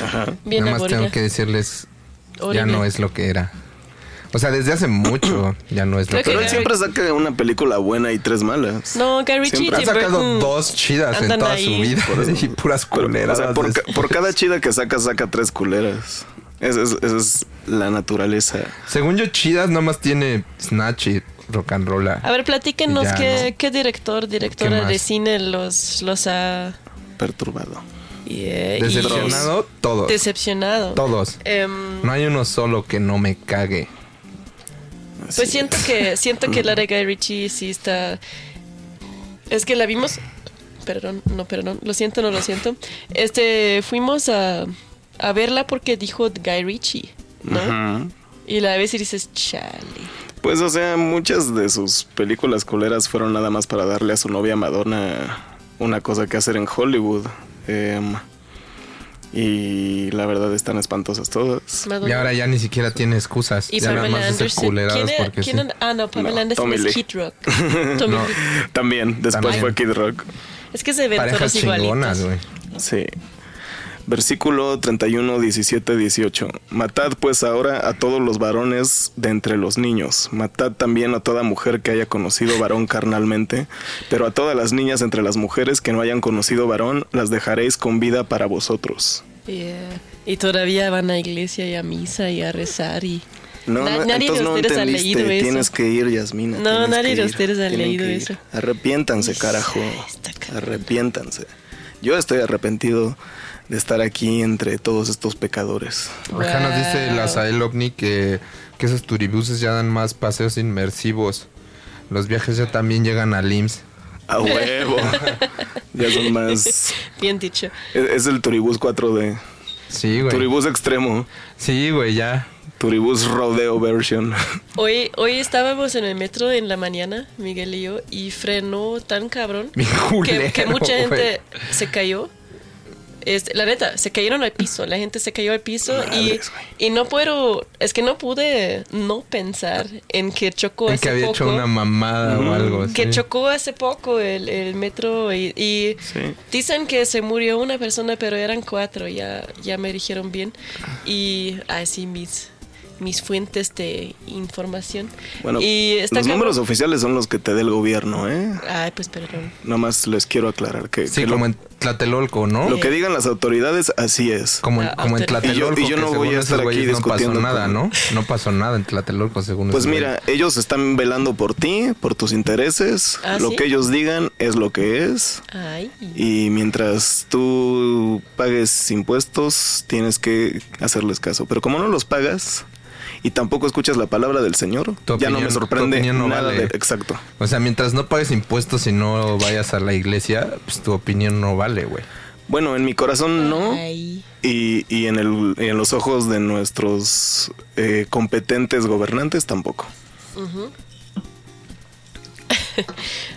[0.00, 0.26] Ajá.
[0.44, 1.86] Bien Nada más tengo que decirles,
[2.52, 3.52] ya no es lo que era.
[4.34, 6.76] O sea, desde hace mucho ya no es lo Creo que Pero que él siempre
[6.76, 8.96] saca una película buena y tres malas.
[8.96, 11.64] No, Gary Ritchie Siempre y Ha sacado Burton dos chidas en andan toda ahí.
[11.66, 12.02] su vida.
[12.06, 12.30] Por eso.
[12.46, 13.36] y puras Pero, o culeras.
[13.38, 16.24] sea, por, ca- por cada chida que saca, saca tres culeras.
[16.60, 18.60] Esa es, esa es la naturaleza.
[18.86, 22.08] Según yo, chidas nomás tiene Snatch y Rock and Roll.
[22.08, 23.56] A ver, platíquenos Ya, qué, ¿no?
[23.58, 26.74] qué director, directora de cine los, los ha
[27.18, 27.80] Perturbado.
[28.26, 30.08] yeah, y- Decepcionado, todos.
[30.08, 30.94] decepcionado.
[30.94, 31.38] Todos.
[31.44, 33.88] Em, No hay uno solo que no me cague.
[35.28, 35.84] Así Pues siento es.
[35.84, 38.18] que siento que la de Guy Ritchie sí está.
[39.50, 40.18] Es que la vimos.
[40.84, 41.78] Perdón, no, perdón.
[41.84, 42.74] Lo siento, no lo siento.
[43.14, 44.64] Este, fuimos a,
[45.18, 47.10] a verla porque dijo Guy Ritchie,
[47.44, 48.10] ¿no?
[48.48, 49.70] Y la ves y dices, chale.
[50.42, 54.28] Pues, o sea, muchas de sus películas culeras fueron nada más para darle a su
[54.28, 55.38] novia Madonna
[55.78, 57.26] una cosa que hacer en Hollywood.
[57.68, 58.14] Em,
[59.34, 61.86] Y la verdad están espantosas todas.
[61.86, 62.08] Madonna.
[62.10, 63.72] Y ahora ya ni siquiera tiene excusas.
[63.72, 64.74] Y ya nada Pamela más dice Anderson.
[64.92, 65.74] ¿Quién porque quién sí.
[65.80, 66.94] Ah, no, Pamela No, Anderson Tommy es.
[66.94, 67.34] Kid Rock.
[67.98, 68.26] Tommy No.
[68.26, 68.34] Lee.
[68.74, 69.60] También, después También.
[69.60, 70.22] fue Kid Rock.
[70.74, 72.46] Es que se ven Parejas todos chingonas, igualitos.
[72.70, 72.80] güey.
[72.80, 73.06] Sí.
[74.06, 76.48] Versículo 31, 17, 18.
[76.70, 80.28] Matad pues ahora a todos los varones de entre los niños.
[80.32, 83.68] Matad también a toda mujer que haya conocido varón carnalmente.
[84.10, 87.76] Pero a todas las niñas entre las mujeres que no hayan conocido varón, las dejaréis
[87.76, 89.22] con vida para vosotros.
[89.46, 90.00] Yeah.
[90.26, 93.22] Y todavía van a iglesia y a misa y a rezar y...
[93.66, 95.44] No, Na- nadie de entonces no ustedes ha leído eso.
[95.44, 96.58] Tienes que ir, Yasmina.
[96.58, 98.34] No, nadie de ustedes ha leído eso.
[98.52, 99.80] Arrepiéntanse, carajo.
[100.56, 101.46] Arrepiéntanse.
[102.02, 103.16] Yo estoy arrepentido
[103.72, 106.10] de estar aquí entre todos estos pecadores.
[106.30, 108.38] Acá nos dice la Sael OVNI que,
[108.76, 111.48] que esos turibuses ya dan más paseos inmersivos.
[112.10, 113.80] Los viajes ya también llegan al IMSS.
[114.28, 114.96] A huevo.
[115.94, 116.92] ya son más.
[117.18, 117.68] Bien dicho.
[117.94, 119.38] Es, es el Turibús 4D.
[119.88, 120.30] Sí, güey.
[120.30, 121.24] Turibús extremo.
[121.56, 122.46] Sí, güey, ya.
[122.76, 124.34] Turibús Rodeo version.
[124.76, 129.30] Hoy, hoy estábamos en el metro en la mañana, Miguel y yo, y frenó tan
[129.30, 131.40] cabrón Mi que, culero, que mucha gente
[131.70, 132.28] se cayó.
[133.26, 136.38] Este, la neta, se cayeron al piso, la gente se cayó al piso y,
[136.78, 141.08] y no puedo, es que no pude no pensar en que chocó En hace que
[141.10, 141.34] había poco.
[141.36, 142.86] hecho una mamada o algo.
[142.94, 143.10] que sí.
[143.10, 146.20] chocó hace poco el, el metro y, y Sí.
[146.50, 150.52] dicen que se murió una persona, pero eran cuatro, ya, ya me dijeron bien.
[151.04, 152.48] Y así mis,
[153.02, 155.08] mis fuentes de información.
[155.42, 156.38] Bueno, y está los cabrón.
[156.38, 158.52] números oficiales son los que te dé el gobierno, ¿eh?
[158.68, 159.52] Ay, pues perdón.
[159.64, 162.70] Nada más les quiero aclarar que, Sí, que lo, como en Tlatelolco, ¿no?
[162.70, 164.60] lo que digan las autoridades, así es.
[164.60, 165.26] Como en, Ah, como en.
[165.26, 165.80] Tlatelolco.
[165.80, 167.64] Y yo- y yo que no voy a estar aquí güeyes no pasó discutiendo nada,
[167.64, 167.90] con- ¿no?
[168.14, 172.32] No pasó nada en Tlatelolco, según Pues mira, ellos están velando por ti, por tus
[172.32, 173.18] intereses.
[173.24, 173.56] ¿Ah, lo sí?
[173.56, 175.42] que ellos digan es lo que es.
[175.52, 175.90] Ay.
[176.14, 181.46] Y mientras tú pagues impuestos, tienes que hacerles caso.
[181.46, 182.64] Pero como no los pagas
[183.22, 186.42] y tampoco escuchas la palabra del Señor, Tu ya no opinión- me sorprende no nada
[186.42, 186.58] vale.
[186.66, 187.16] de- exacto.
[187.38, 191.40] O sea, mientras no pagues impuestos y no vayas a la iglesia, pues tu opinión
[191.40, 192.02] no vale, güey.
[192.48, 193.74] Bueno, en mi corazón no.
[193.74, 199.86] Y, y en, el, y en los ojos de nuestros eh, competentes gobernantes tampoco.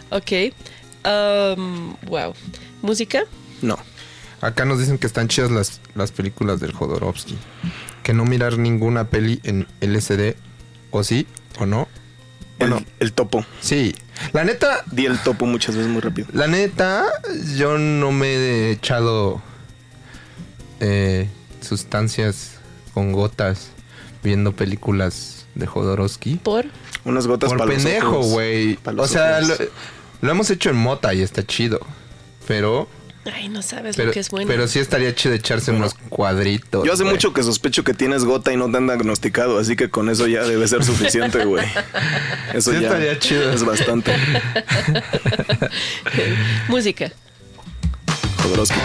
[0.10, 0.32] Ok.
[1.06, 2.34] Um, wow.
[2.82, 3.24] ¿Música?
[3.62, 3.78] No.
[4.42, 7.38] Acá nos dicen que están chidas las, las películas del Jodorowsky.
[8.04, 10.36] Que no mirar ninguna peli en LCD,
[10.92, 11.26] o sí,
[11.60, 11.88] o no.
[12.60, 13.46] Bueno, el, el topo.
[13.62, 13.96] sí.
[14.32, 16.28] La neta, Di el topo muchas veces muy rápido.
[16.32, 17.04] la neta,
[17.58, 19.42] yo no me he echado
[20.80, 21.28] eh,
[21.62, 22.52] sustancias
[22.94, 23.72] con gotas
[24.24, 26.36] viendo películas de Jodorowsky.
[26.36, 26.66] ¿Por?
[27.04, 28.80] Unas gotas Por para pendejo, güey.
[28.98, 29.54] O sea, lo,
[30.22, 31.80] lo hemos hecho en mota y está chido.
[32.48, 32.88] Pero,
[33.34, 34.48] Ay, no sabes pero, lo que es bueno.
[34.48, 36.86] pero sí estaría chido echarse unos cuadritos.
[36.86, 39.90] Yo hace mucho que sospecho que tienes gota y no te han diagnosticado, así que
[39.90, 41.66] con eso ya debe ser suficiente, güey.
[42.54, 43.52] Eso Sí ya estaría chido.
[43.52, 44.16] es bastante.
[46.70, 47.12] Música.
[48.38, 48.80] Jodorowsky.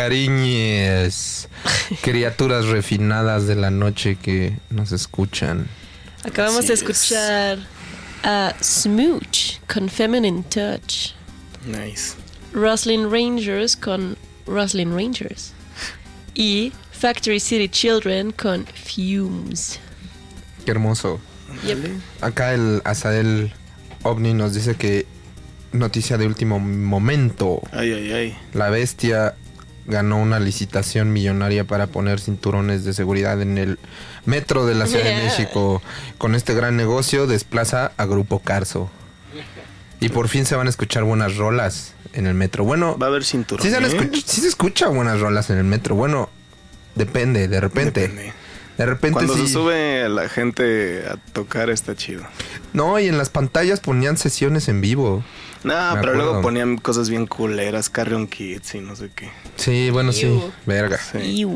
[0.00, 1.48] Cariñes,
[2.00, 5.68] criaturas refinadas de la noche que nos escuchan.
[6.24, 6.80] Acabamos Así de es.
[6.80, 7.58] escuchar
[8.24, 11.12] a Smooch con Feminine Touch.
[11.66, 12.14] Nice.
[12.54, 14.16] Roslyn Rangers con
[14.46, 15.52] Roslyn Rangers.
[16.34, 19.78] Y Factory City Children con Fumes.
[20.64, 21.20] Qué hermoso.
[21.66, 21.78] Yep.
[22.22, 23.52] Acá el Azael
[24.04, 25.04] OVNI nos dice que
[25.72, 27.60] noticia de último momento.
[27.72, 28.38] Ay, ay, ay.
[28.54, 29.34] La bestia
[29.90, 33.78] ganó una licitación millonaria para poner cinturones de seguridad en el
[34.24, 35.14] metro de la Ciudad de.
[35.24, 35.82] México.
[36.18, 38.90] Con este gran negocio desplaza a Grupo Carso.
[40.00, 42.64] Y por fin se van a escuchar buenas rolas en el metro.
[42.64, 43.62] Bueno, Va a haber cinturón.
[43.62, 43.80] sí se, ¿eh?
[43.86, 45.94] escuch- sí se escucha buenas rolas en el metro.
[45.94, 46.30] Bueno,
[46.94, 48.00] depende, de repente.
[48.02, 48.32] Depende.
[48.78, 49.46] De repente Cuando sí.
[49.46, 52.22] se sube la gente a tocar está chido.
[52.72, 55.22] No, y en las pantallas ponían sesiones en vivo.
[55.62, 56.42] No, Me pero luego acuerdo.
[56.42, 59.30] ponían cosas bien culeras, Carrion Kids y no sé qué.
[59.56, 60.26] Sí, bueno, sí.
[60.26, 60.52] Iu.
[60.66, 60.98] Verga.
[60.98, 61.46] Sí.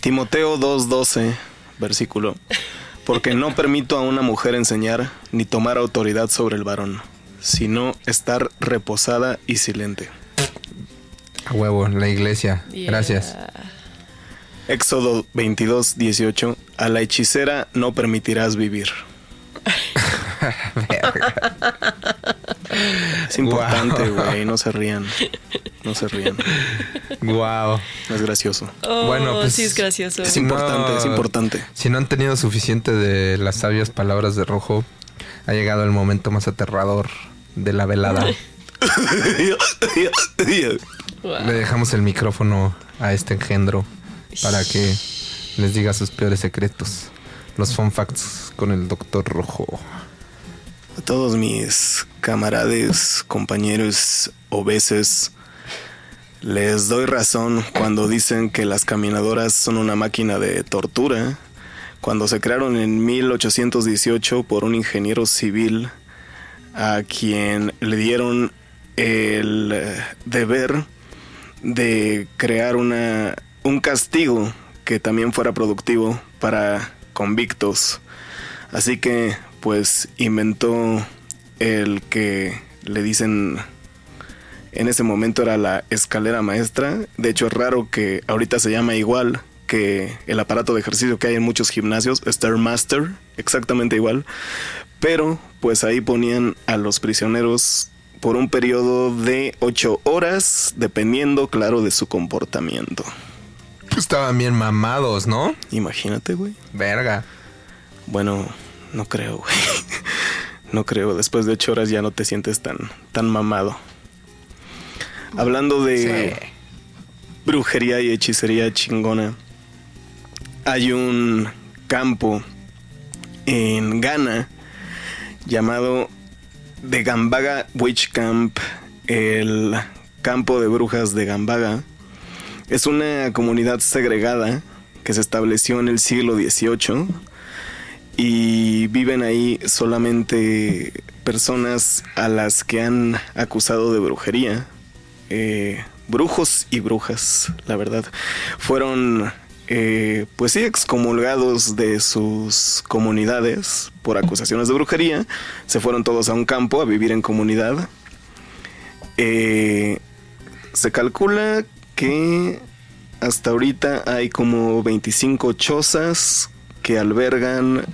[0.00, 1.34] Timoteo 2.12,
[1.78, 2.36] versículo.
[3.04, 7.00] Porque no permito a una mujer enseñar ni tomar autoridad sobre el varón,
[7.40, 10.10] sino estar reposada y silente.
[11.46, 12.64] A huevo, la iglesia.
[12.70, 12.90] Yeah.
[12.90, 13.34] Gracias.
[14.68, 16.56] Éxodo 22.18.
[16.76, 18.88] A la hechicera no permitirás vivir.
[23.28, 25.06] Es importante, güey, no se rían.
[25.84, 26.36] No se rían.
[27.22, 27.80] Wow.
[28.10, 28.70] Es gracioso.
[28.86, 30.22] Oh, Bueno, pues, sí es gracioso.
[30.22, 30.98] Es importante, No.
[30.98, 31.64] es importante.
[31.74, 34.84] Si no han tenido suficiente de las sabias palabras de rojo,
[35.46, 37.08] ha llegado el momento más aterrador
[37.56, 38.26] de la velada.
[41.22, 41.38] Wow.
[41.46, 43.84] Le dejamos el micrófono a este engendro
[44.42, 44.94] para que
[45.56, 47.08] les diga sus peores secretos.
[47.56, 49.80] Los fun facts con el doctor rojo.
[50.98, 55.30] A todos mis camaradas, compañeros obeses,
[56.40, 61.38] les doy razón cuando dicen que las caminadoras son una máquina de tortura.
[62.00, 65.88] Cuando se crearon en 1818 por un ingeniero civil
[66.74, 68.50] a quien le dieron
[68.96, 69.94] el
[70.24, 70.84] deber
[71.62, 74.52] de crear una, un castigo
[74.84, 78.00] que también fuera productivo para convictos.
[78.72, 79.36] Así que
[79.68, 81.06] pues inventó
[81.58, 83.58] el que le dicen
[84.72, 87.00] en ese momento era la escalera maestra.
[87.18, 91.26] De hecho es raro que ahorita se llama igual que el aparato de ejercicio que
[91.26, 94.24] hay en muchos gimnasios, Stairmaster, exactamente igual.
[95.00, 97.90] Pero pues ahí ponían a los prisioneros
[98.20, 103.04] por un periodo de 8 horas, dependiendo, claro, de su comportamiento.
[103.98, 105.54] Estaban bien mamados, ¿no?
[105.70, 106.54] Imagínate, güey.
[106.72, 107.22] Verga.
[108.06, 108.48] Bueno,
[108.92, 109.54] no creo, güey.
[110.72, 111.14] No creo.
[111.14, 112.76] Después de ocho horas ya no te sientes tan,
[113.12, 113.76] tan mamado.
[115.36, 116.36] Hablando de
[117.46, 119.34] brujería y hechicería chingona,
[120.64, 121.48] hay un
[121.86, 122.42] campo
[123.46, 124.48] en Ghana
[125.46, 126.08] llamado
[126.88, 128.58] The Gambaga Witch Camp,
[129.06, 129.74] el
[130.20, 131.82] campo de brujas de Gambaga.
[132.68, 134.62] Es una comunidad segregada
[135.02, 137.08] que se estableció en el siglo XVIII
[138.20, 140.92] y viven ahí solamente
[141.22, 144.66] personas a las que han acusado de brujería.
[145.30, 148.04] Eh, brujos y brujas, la verdad.
[148.58, 149.32] Fueron,
[149.68, 155.24] eh, pues sí, excomulgados de sus comunidades por acusaciones de brujería.
[155.66, 157.88] Se fueron todos a un campo a vivir en comunidad.
[159.16, 160.00] Eh,
[160.72, 161.64] se calcula
[161.94, 162.58] que
[163.20, 166.50] hasta ahorita hay como 25 chozas
[166.88, 167.84] que albergan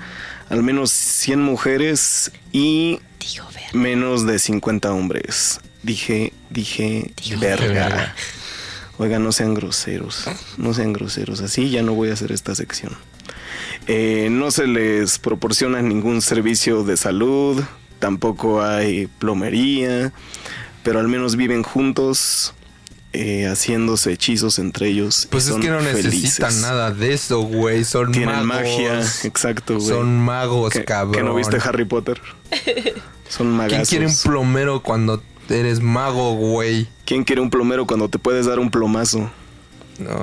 [0.50, 3.00] al menos 100 mujeres y
[3.72, 5.60] menos de 50 hombres.
[5.82, 7.66] Dije, dije, verga.
[7.66, 8.14] verga.
[8.98, 10.26] Oiga, no sean groseros,
[10.58, 11.40] no sean groseros.
[11.40, 12.92] Así ya no voy a hacer esta sección.
[13.88, 17.64] Eh, no se les proporciona ningún servicio de salud,
[17.98, 20.12] tampoco hay plomería,
[20.84, 22.54] pero al menos viven juntos,
[23.14, 25.24] eh, haciéndose hechizos entre ellos.
[25.24, 26.62] y Pues es son que no necesitan felices.
[26.62, 27.84] nada de eso, güey.
[27.84, 28.46] Son Tienen magos.
[28.46, 29.86] magia, exacto, güey.
[29.88, 31.12] Son magos, ¿Que- cabrón.
[31.14, 32.20] ¿Que no viste Harry Potter?
[33.28, 33.88] Son ¿Quién magazos.
[33.88, 36.86] quiere un plomero cuando eres mago, güey?
[37.04, 39.30] ¿Quién quiere un plomero cuando te puedes dar un plomazo?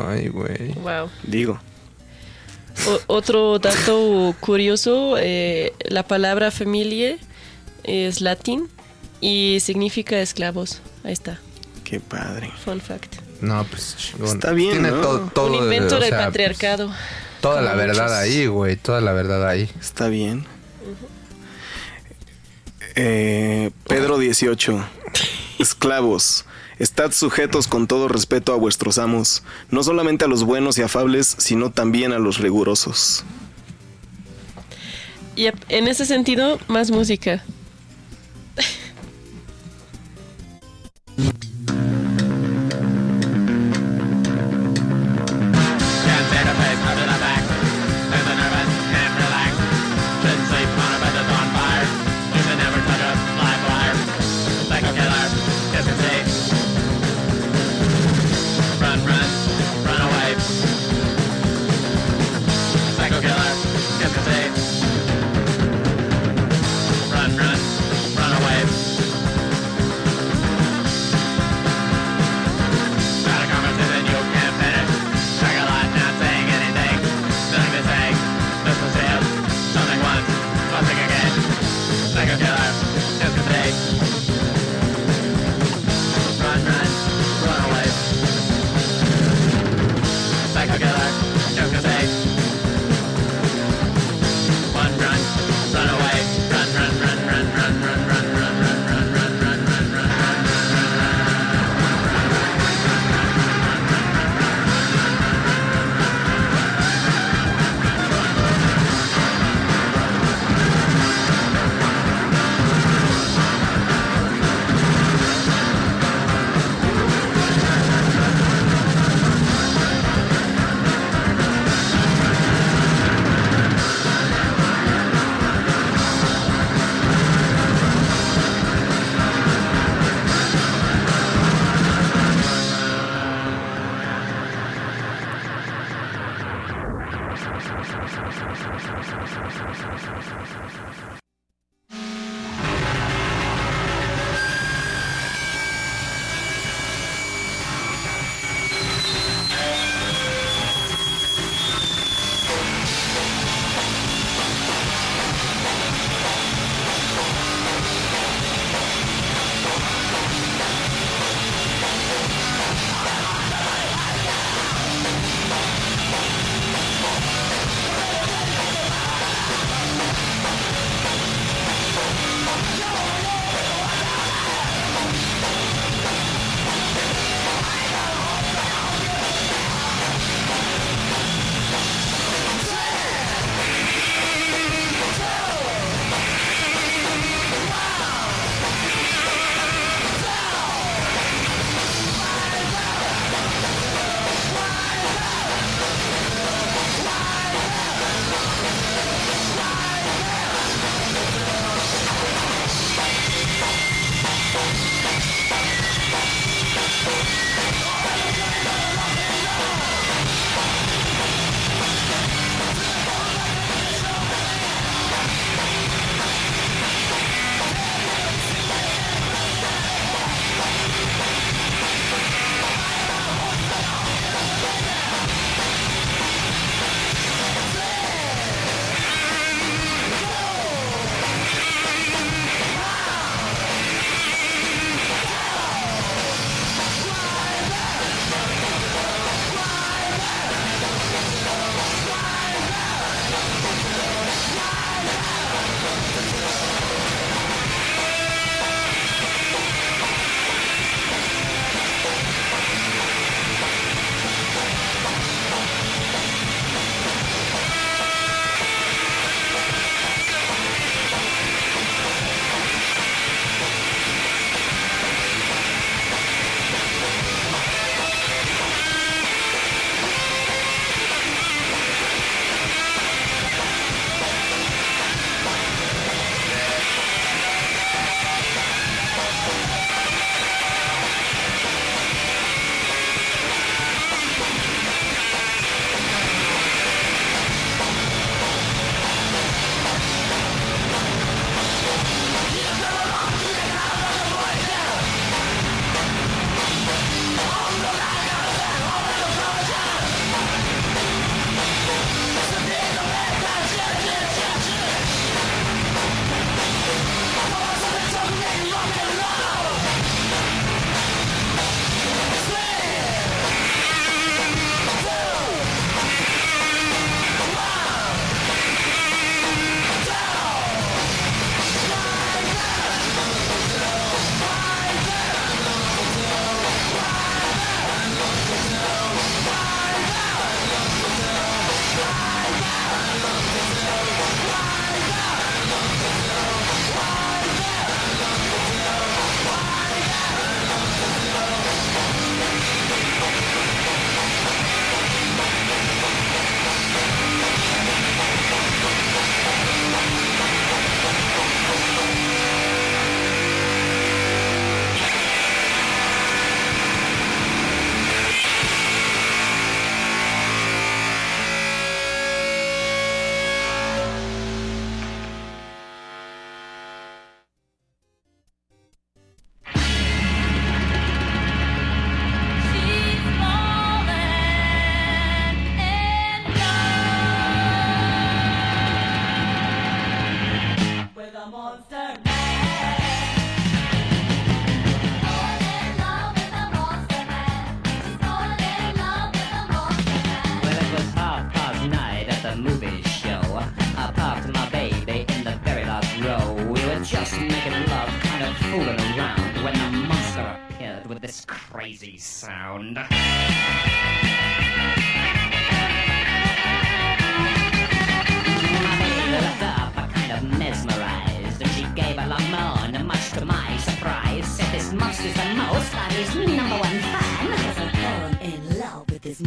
[0.07, 0.73] Ay, güey.
[0.75, 1.09] Wow.
[1.23, 1.59] Digo.
[2.87, 7.17] O- otro dato curioso, eh, la palabra familia
[7.83, 8.67] es latín
[9.19, 10.81] y significa esclavos.
[11.03, 11.39] Ahí está,
[11.91, 12.49] Qué padre.
[12.63, 13.17] fun fact.
[13.41, 14.29] No, pues chingón.
[14.29, 15.01] Está bien, Tiene ¿no?
[15.01, 16.87] todo, todo, Un invento o del sea, patriarcado.
[16.87, 16.97] pues,
[17.41, 18.17] toda la verdad muchos.
[18.17, 18.77] ahí, güey.
[18.77, 19.69] Toda la verdad ahí.
[19.79, 20.45] Está bien.
[22.95, 24.83] Eh, Pedro 18.
[25.59, 26.45] Esclavos,
[26.79, 31.35] estad sujetos con todo respeto a vuestros amos, no solamente a los buenos y afables,
[31.37, 33.23] sino también a los rigurosos.
[35.35, 37.43] Y en ese sentido, más música.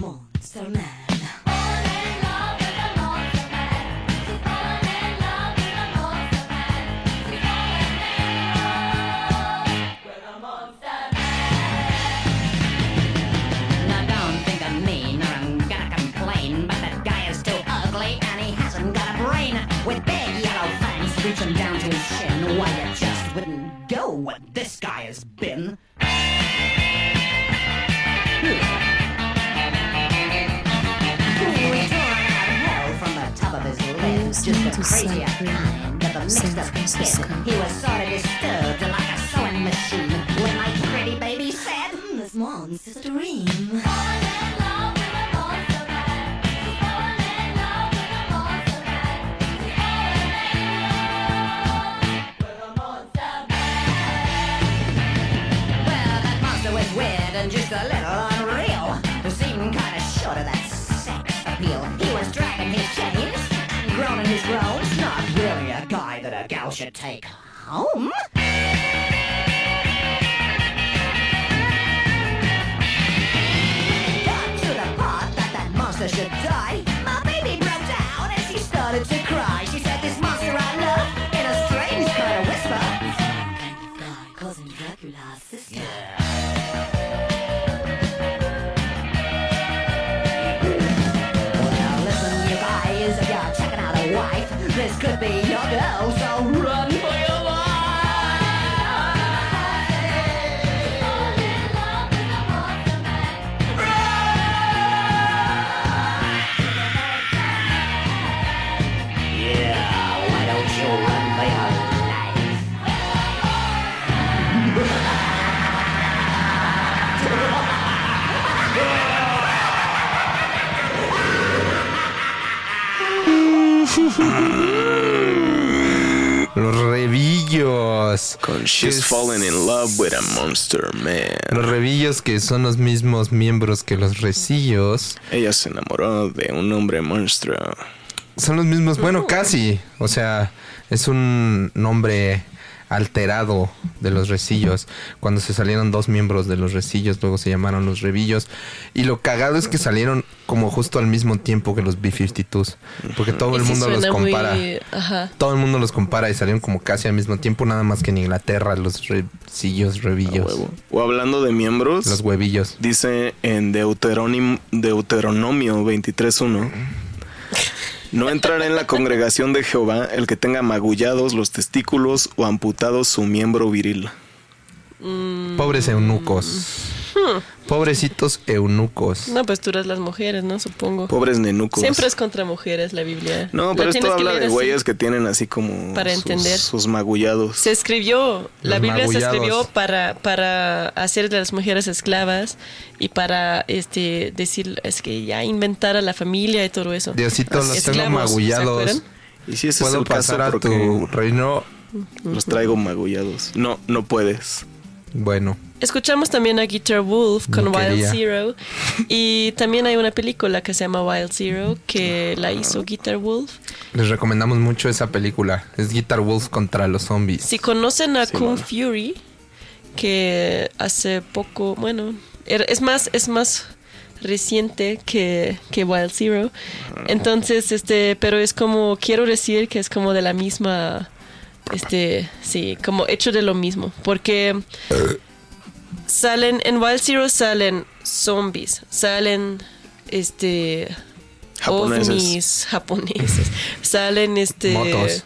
[0.01, 0.34] Love
[128.65, 131.37] She's Es- Fallen in Love with a Monster Man.
[131.51, 135.17] Los revillos que son los mismos miembros que los recillos.
[135.31, 137.57] Ella se enamoró de un hombre monstruo.
[138.37, 139.79] Son los mismos, bueno, casi.
[139.99, 140.51] O sea,
[140.91, 142.43] es un nombre
[142.89, 143.71] alterado
[144.01, 144.87] de los recillos.
[145.21, 148.49] Cuando se salieron dos miembros de los recillos, luego se llamaron los revillos.
[148.97, 152.77] Y lo cagado es que salieron como justo al mismo tiempo que los B-52s.
[153.17, 154.57] Porque todo Y el sí mundo los muy- compara.
[154.93, 155.31] ajá.
[155.37, 158.11] Todo el mundo los compara y salieron como casi al mismo tiempo, nada más que
[158.13, 160.61] en Inglaterra, los recillos, revillos.
[160.93, 162.77] O hablando de miembros, Los huevillos.
[162.79, 166.71] dice en Deuteronim- Deuteronomio 23.1.
[168.13, 173.09] No entrará en la congregación de Jehová el que tenga magullados los testículos o amputados
[173.09, 174.09] su miembro viril.
[175.57, 176.93] Pobres eunucos.
[177.15, 177.39] Hmm.
[177.69, 179.29] Pobrecitos eunucos.
[179.29, 180.59] No, pues tú eres las mujeres, ¿no?
[180.59, 181.09] Supongo.
[181.09, 181.81] Pobres nenucos.
[181.81, 183.49] Siempre es contra mujeres la Biblia.
[183.53, 186.59] No, pero esto habla de güeyes que tienen así como Para sus, entender.
[186.59, 187.57] sus magullados.
[187.57, 192.59] Se escribió, la Los Biblia se escribió para, para hacer de las mujeres esclavas
[192.99, 197.13] y para este decir, es que ya inventar a la familia y todo eso.
[197.15, 199.03] Diosito, los tengo Esclavos, ¿se magullados.
[199.47, 201.65] Y si ese es ¿Puedo caso pasar a tu reino?
[202.25, 203.53] los traigo magullados.
[203.55, 204.67] No, no puedes.
[205.17, 208.05] Bueno, Escuchamos también a Guitar Wolf con No Wild.
[208.11, 208.55] Zero
[209.09, 213.53] y también hay una película que se llama Wild Zero que la hizo Guitar Wolf.
[213.93, 215.65] les recomendamos mucho esa película.
[215.77, 217.43] Es Guitar Wolf contra los zombies.
[217.45, 219.15] Si conocen a Kung Fury,
[219.95, 222.15] que hace poco, bueno,
[222.47, 223.67] era- es más, es más
[224.23, 226.51] reciente que, que Wild Zero.
[227.09, 231.11] Entonces, este, pero es como, quiero decir que es como de la misma,
[231.73, 233.93] este, sí, como hecho de lo mismo.
[234.03, 234.61] Porque
[236.07, 239.63] salen, en Wild Zero salen zombies, salen,
[240.09, 240.95] este,
[241.61, 242.09] Japoneses.
[242.09, 243.47] ovnis japoneses,
[243.83, 245.25] salen, este, Motos.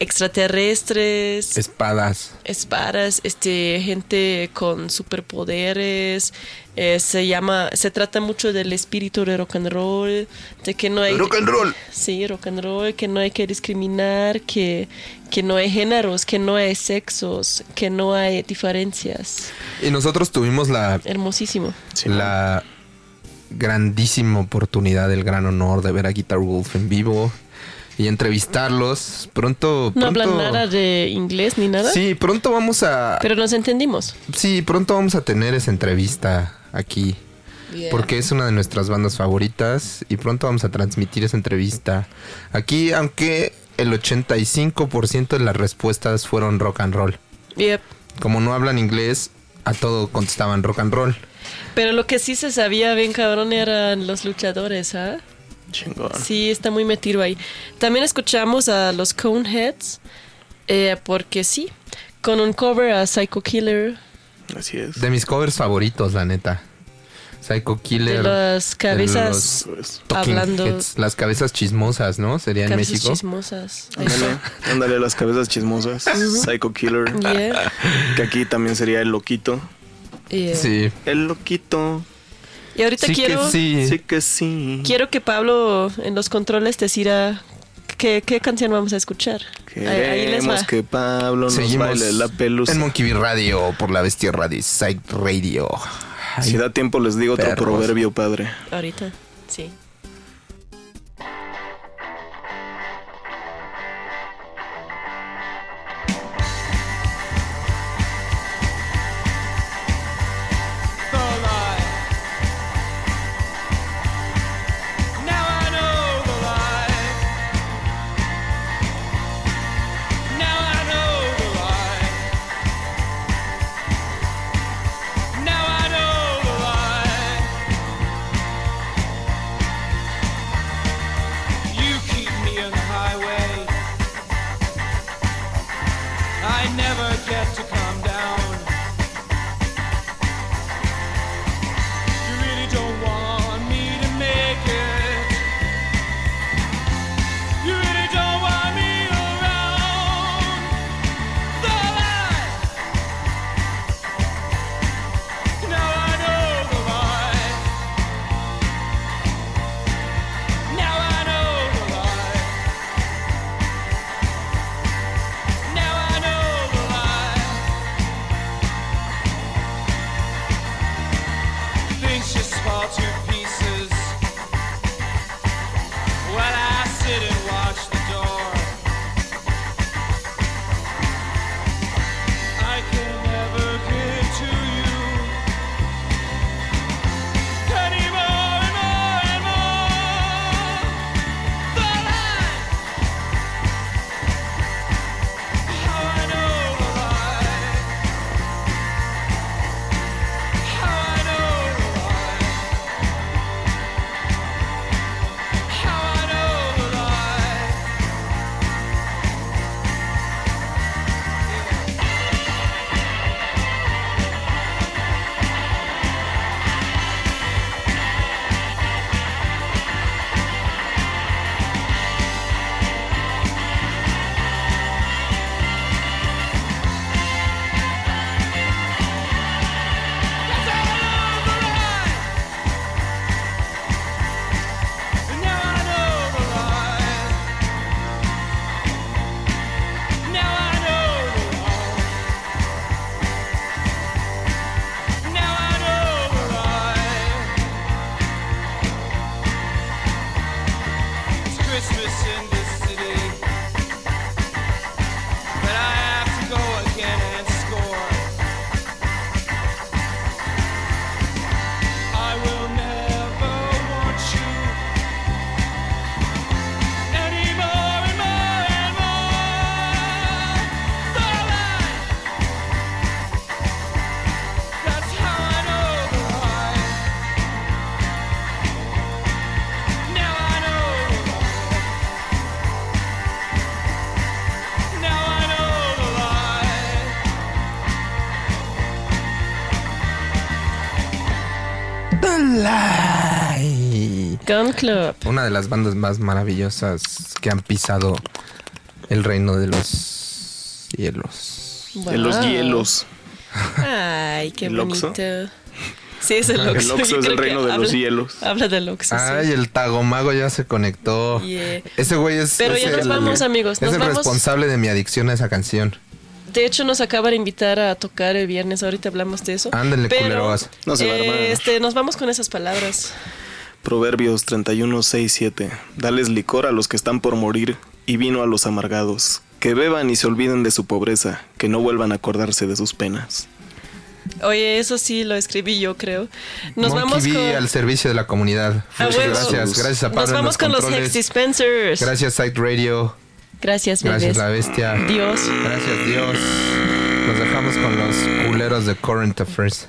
[0.00, 2.32] Extraterrestres, Espadas.
[2.44, 6.32] espadas, este, gente con superpoderes.
[6.76, 10.28] eh, se llama, se trata mucho del espíritu de rock and roll,
[10.64, 11.74] de que no hay Rock and roll.
[11.90, 14.88] Sí, rock and roll, que no hay que discriminar, que,
[15.30, 19.50] que no hay géneros, que no hay sexos, que no hay diferencias.
[19.82, 21.74] Y nosotros tuvimos la, Hermosísimo.
[22.04, 22.62] la
[23.50, 27.32] grandísima oportunidad, el gran honor de ver a Guitar Wolf en vivo
[27.98, 29.28] y entrevistarlos.
[29.32, 29.92] Pronto.
[29.94, 33.18] No hablan nada de inglés ni nada, Sí, pronto vamos a.
[33.20, 34.14] pero nos entendimos.
[34.34, 37.16] Sí, pronto vamos a tener esa entrevista aquí.
[37.74, 37.90] Yeah.
[37.90, 42.08] Porque es una de nuestras bandas favoritas y pronto vamos a transmitir esa entrevista
[42.52, 47.18] aquí, aunque el 85% de las respuestas fueron rock and roll.
[47.56, 47.80] Yep.
[48.20, 49.30] Como no hablan inglés,
[49.64, 51.16] a todo contestaban rock and roll.
[51.74, 55.18] Pero lo que sí se sabía bien cabrón eran los luchadores, ¿ah?
[55.70, 56.10] Chingón.
[56.22, 57.36] Sí, está muy metido ahí.
[57.78, 60.00] También escuchamos a los Coneheads,
[60.66, 61.68] eh, porque sí,
[62.22, 63.98] con un cover a Psycho Killer.
[64.56, 65.00] Así es.
[65.00, 66.62] De mis covers favoritos, la neta.
[67.40, 68.22] Psycho Killer.
[68.22, 70.66] De las cabezas de los talking hablando.
[70.66, 72.38] heads, las cabezas chismosas, ¿no?
[72.38, 73.10] Sería en Cabezas México.
[73.10, 73.88] chismosas.
[73.96, 74.38] Ándale,
[74.70, 76.04] ándale las cabezas chismosas.
[76.44, 77.14] Psycho Killer.
[77.20, 77.72] Yeah.
[78.16, 79.60] Que aquí también sería el loquito.
[80.28, 80.56] Yeah.
[80.56, 80.90] Sí.
[81.06, 82.02] El loquito.
[82.78, 83.86] Y ahorita Sí quiero, que sí.
[83.88, 84.82] Sí que sí.
[84.86, 87.42] quiero que Pablo en los controles decida
[87.96, 89.40] qué, qué canción vamos a escuchar.
[89.76, 90.66] Ahí- ahí les Queremos va.
[90.66, 92.72] que Pablo nos Seguimos baile la pelusa.
[92.72, 95.68] en Monkey Bee Radio por la bestia radio, Psych Radio.
[96.40, 97.64] Si da tiempo les digo otro Perros.
[97.64, 98.48] proverbio, padre.
[98.70, 99.10] Ahorita,
[99.48, 99.70] sí.
[294.78, 295.14] Club.
[295.26, 297.02] Una de las bandas más maravillosas
[297.40, 298.16] que han pisado
[299.08, 299.86] el reino de los
[300.94, 301.88] cielos.
[302.06, 302.44] En los Wow.
[302.48, 303.06] hielos.
[303.76, 305.12] Ay, qué ¿El bonito.
[306.20, 306.94] Sí, es el El Oxxo.
[306.96, 308.42] Oxxo Yo es el reino de los habla- hielos.
[308.42, 309.24] Habla del Oxxo, sí.
[309.24, 311.40] Ay, el tagomago ya se conectó.
[311.42, 311.80] Yeah.
[311.96, 314.16] Ese güey es, Pero es ya nos el, vamos, amigos, Es nos el vamos.
[314.16, 315.96] responsable de mi adicción a esa canción.
[316.52, 318.82] De hecho, nos acaba de invitar a tocar el viernes.
[318.82, 319.68] Ahorita hablamos de eso.
[319.72, 320.68] Ándale, culeros.
[320.86, 321.34] No se va a armar.
[321.36, 323.12] Este, nos vamos con esas palabras.
[323.88, 325.70] Proverbios 31, 6, 7.
[325.96, 329.40] Dales licor a los que están por morir y vino a los amargados.
[329.60, 332.92] Que beban y se olviden de su pobreza, que no vuelvan a acordarse de sus
[332.92, 333.48] penas.
[334.42, 336.28] Oye, eso sí lo escribí yo, creo.
[336.76, 337.56] Nos Monkey vamos con.
[337.56, 338.84] al servicio de la comunidad.
[338.98, 339.32] A Muchas huevo.
[339.32, 339.78] gracias.
[339.78, 341.06] Gracias a Pablo Nos vamos con los controles.
[341.06, 342.00] Hex Dispensers.
[342.02, 343.16] Gracias Site Radio.
[343.62, 344.96] Gracias, Gracias la bestia.
[345.06, 345.40] Dios.
[345.64, 346.36] Gracias Dios.
[347.26, 348.16] Nos dejamos con los
[348.48, 349.88] culeros de Current Affairs.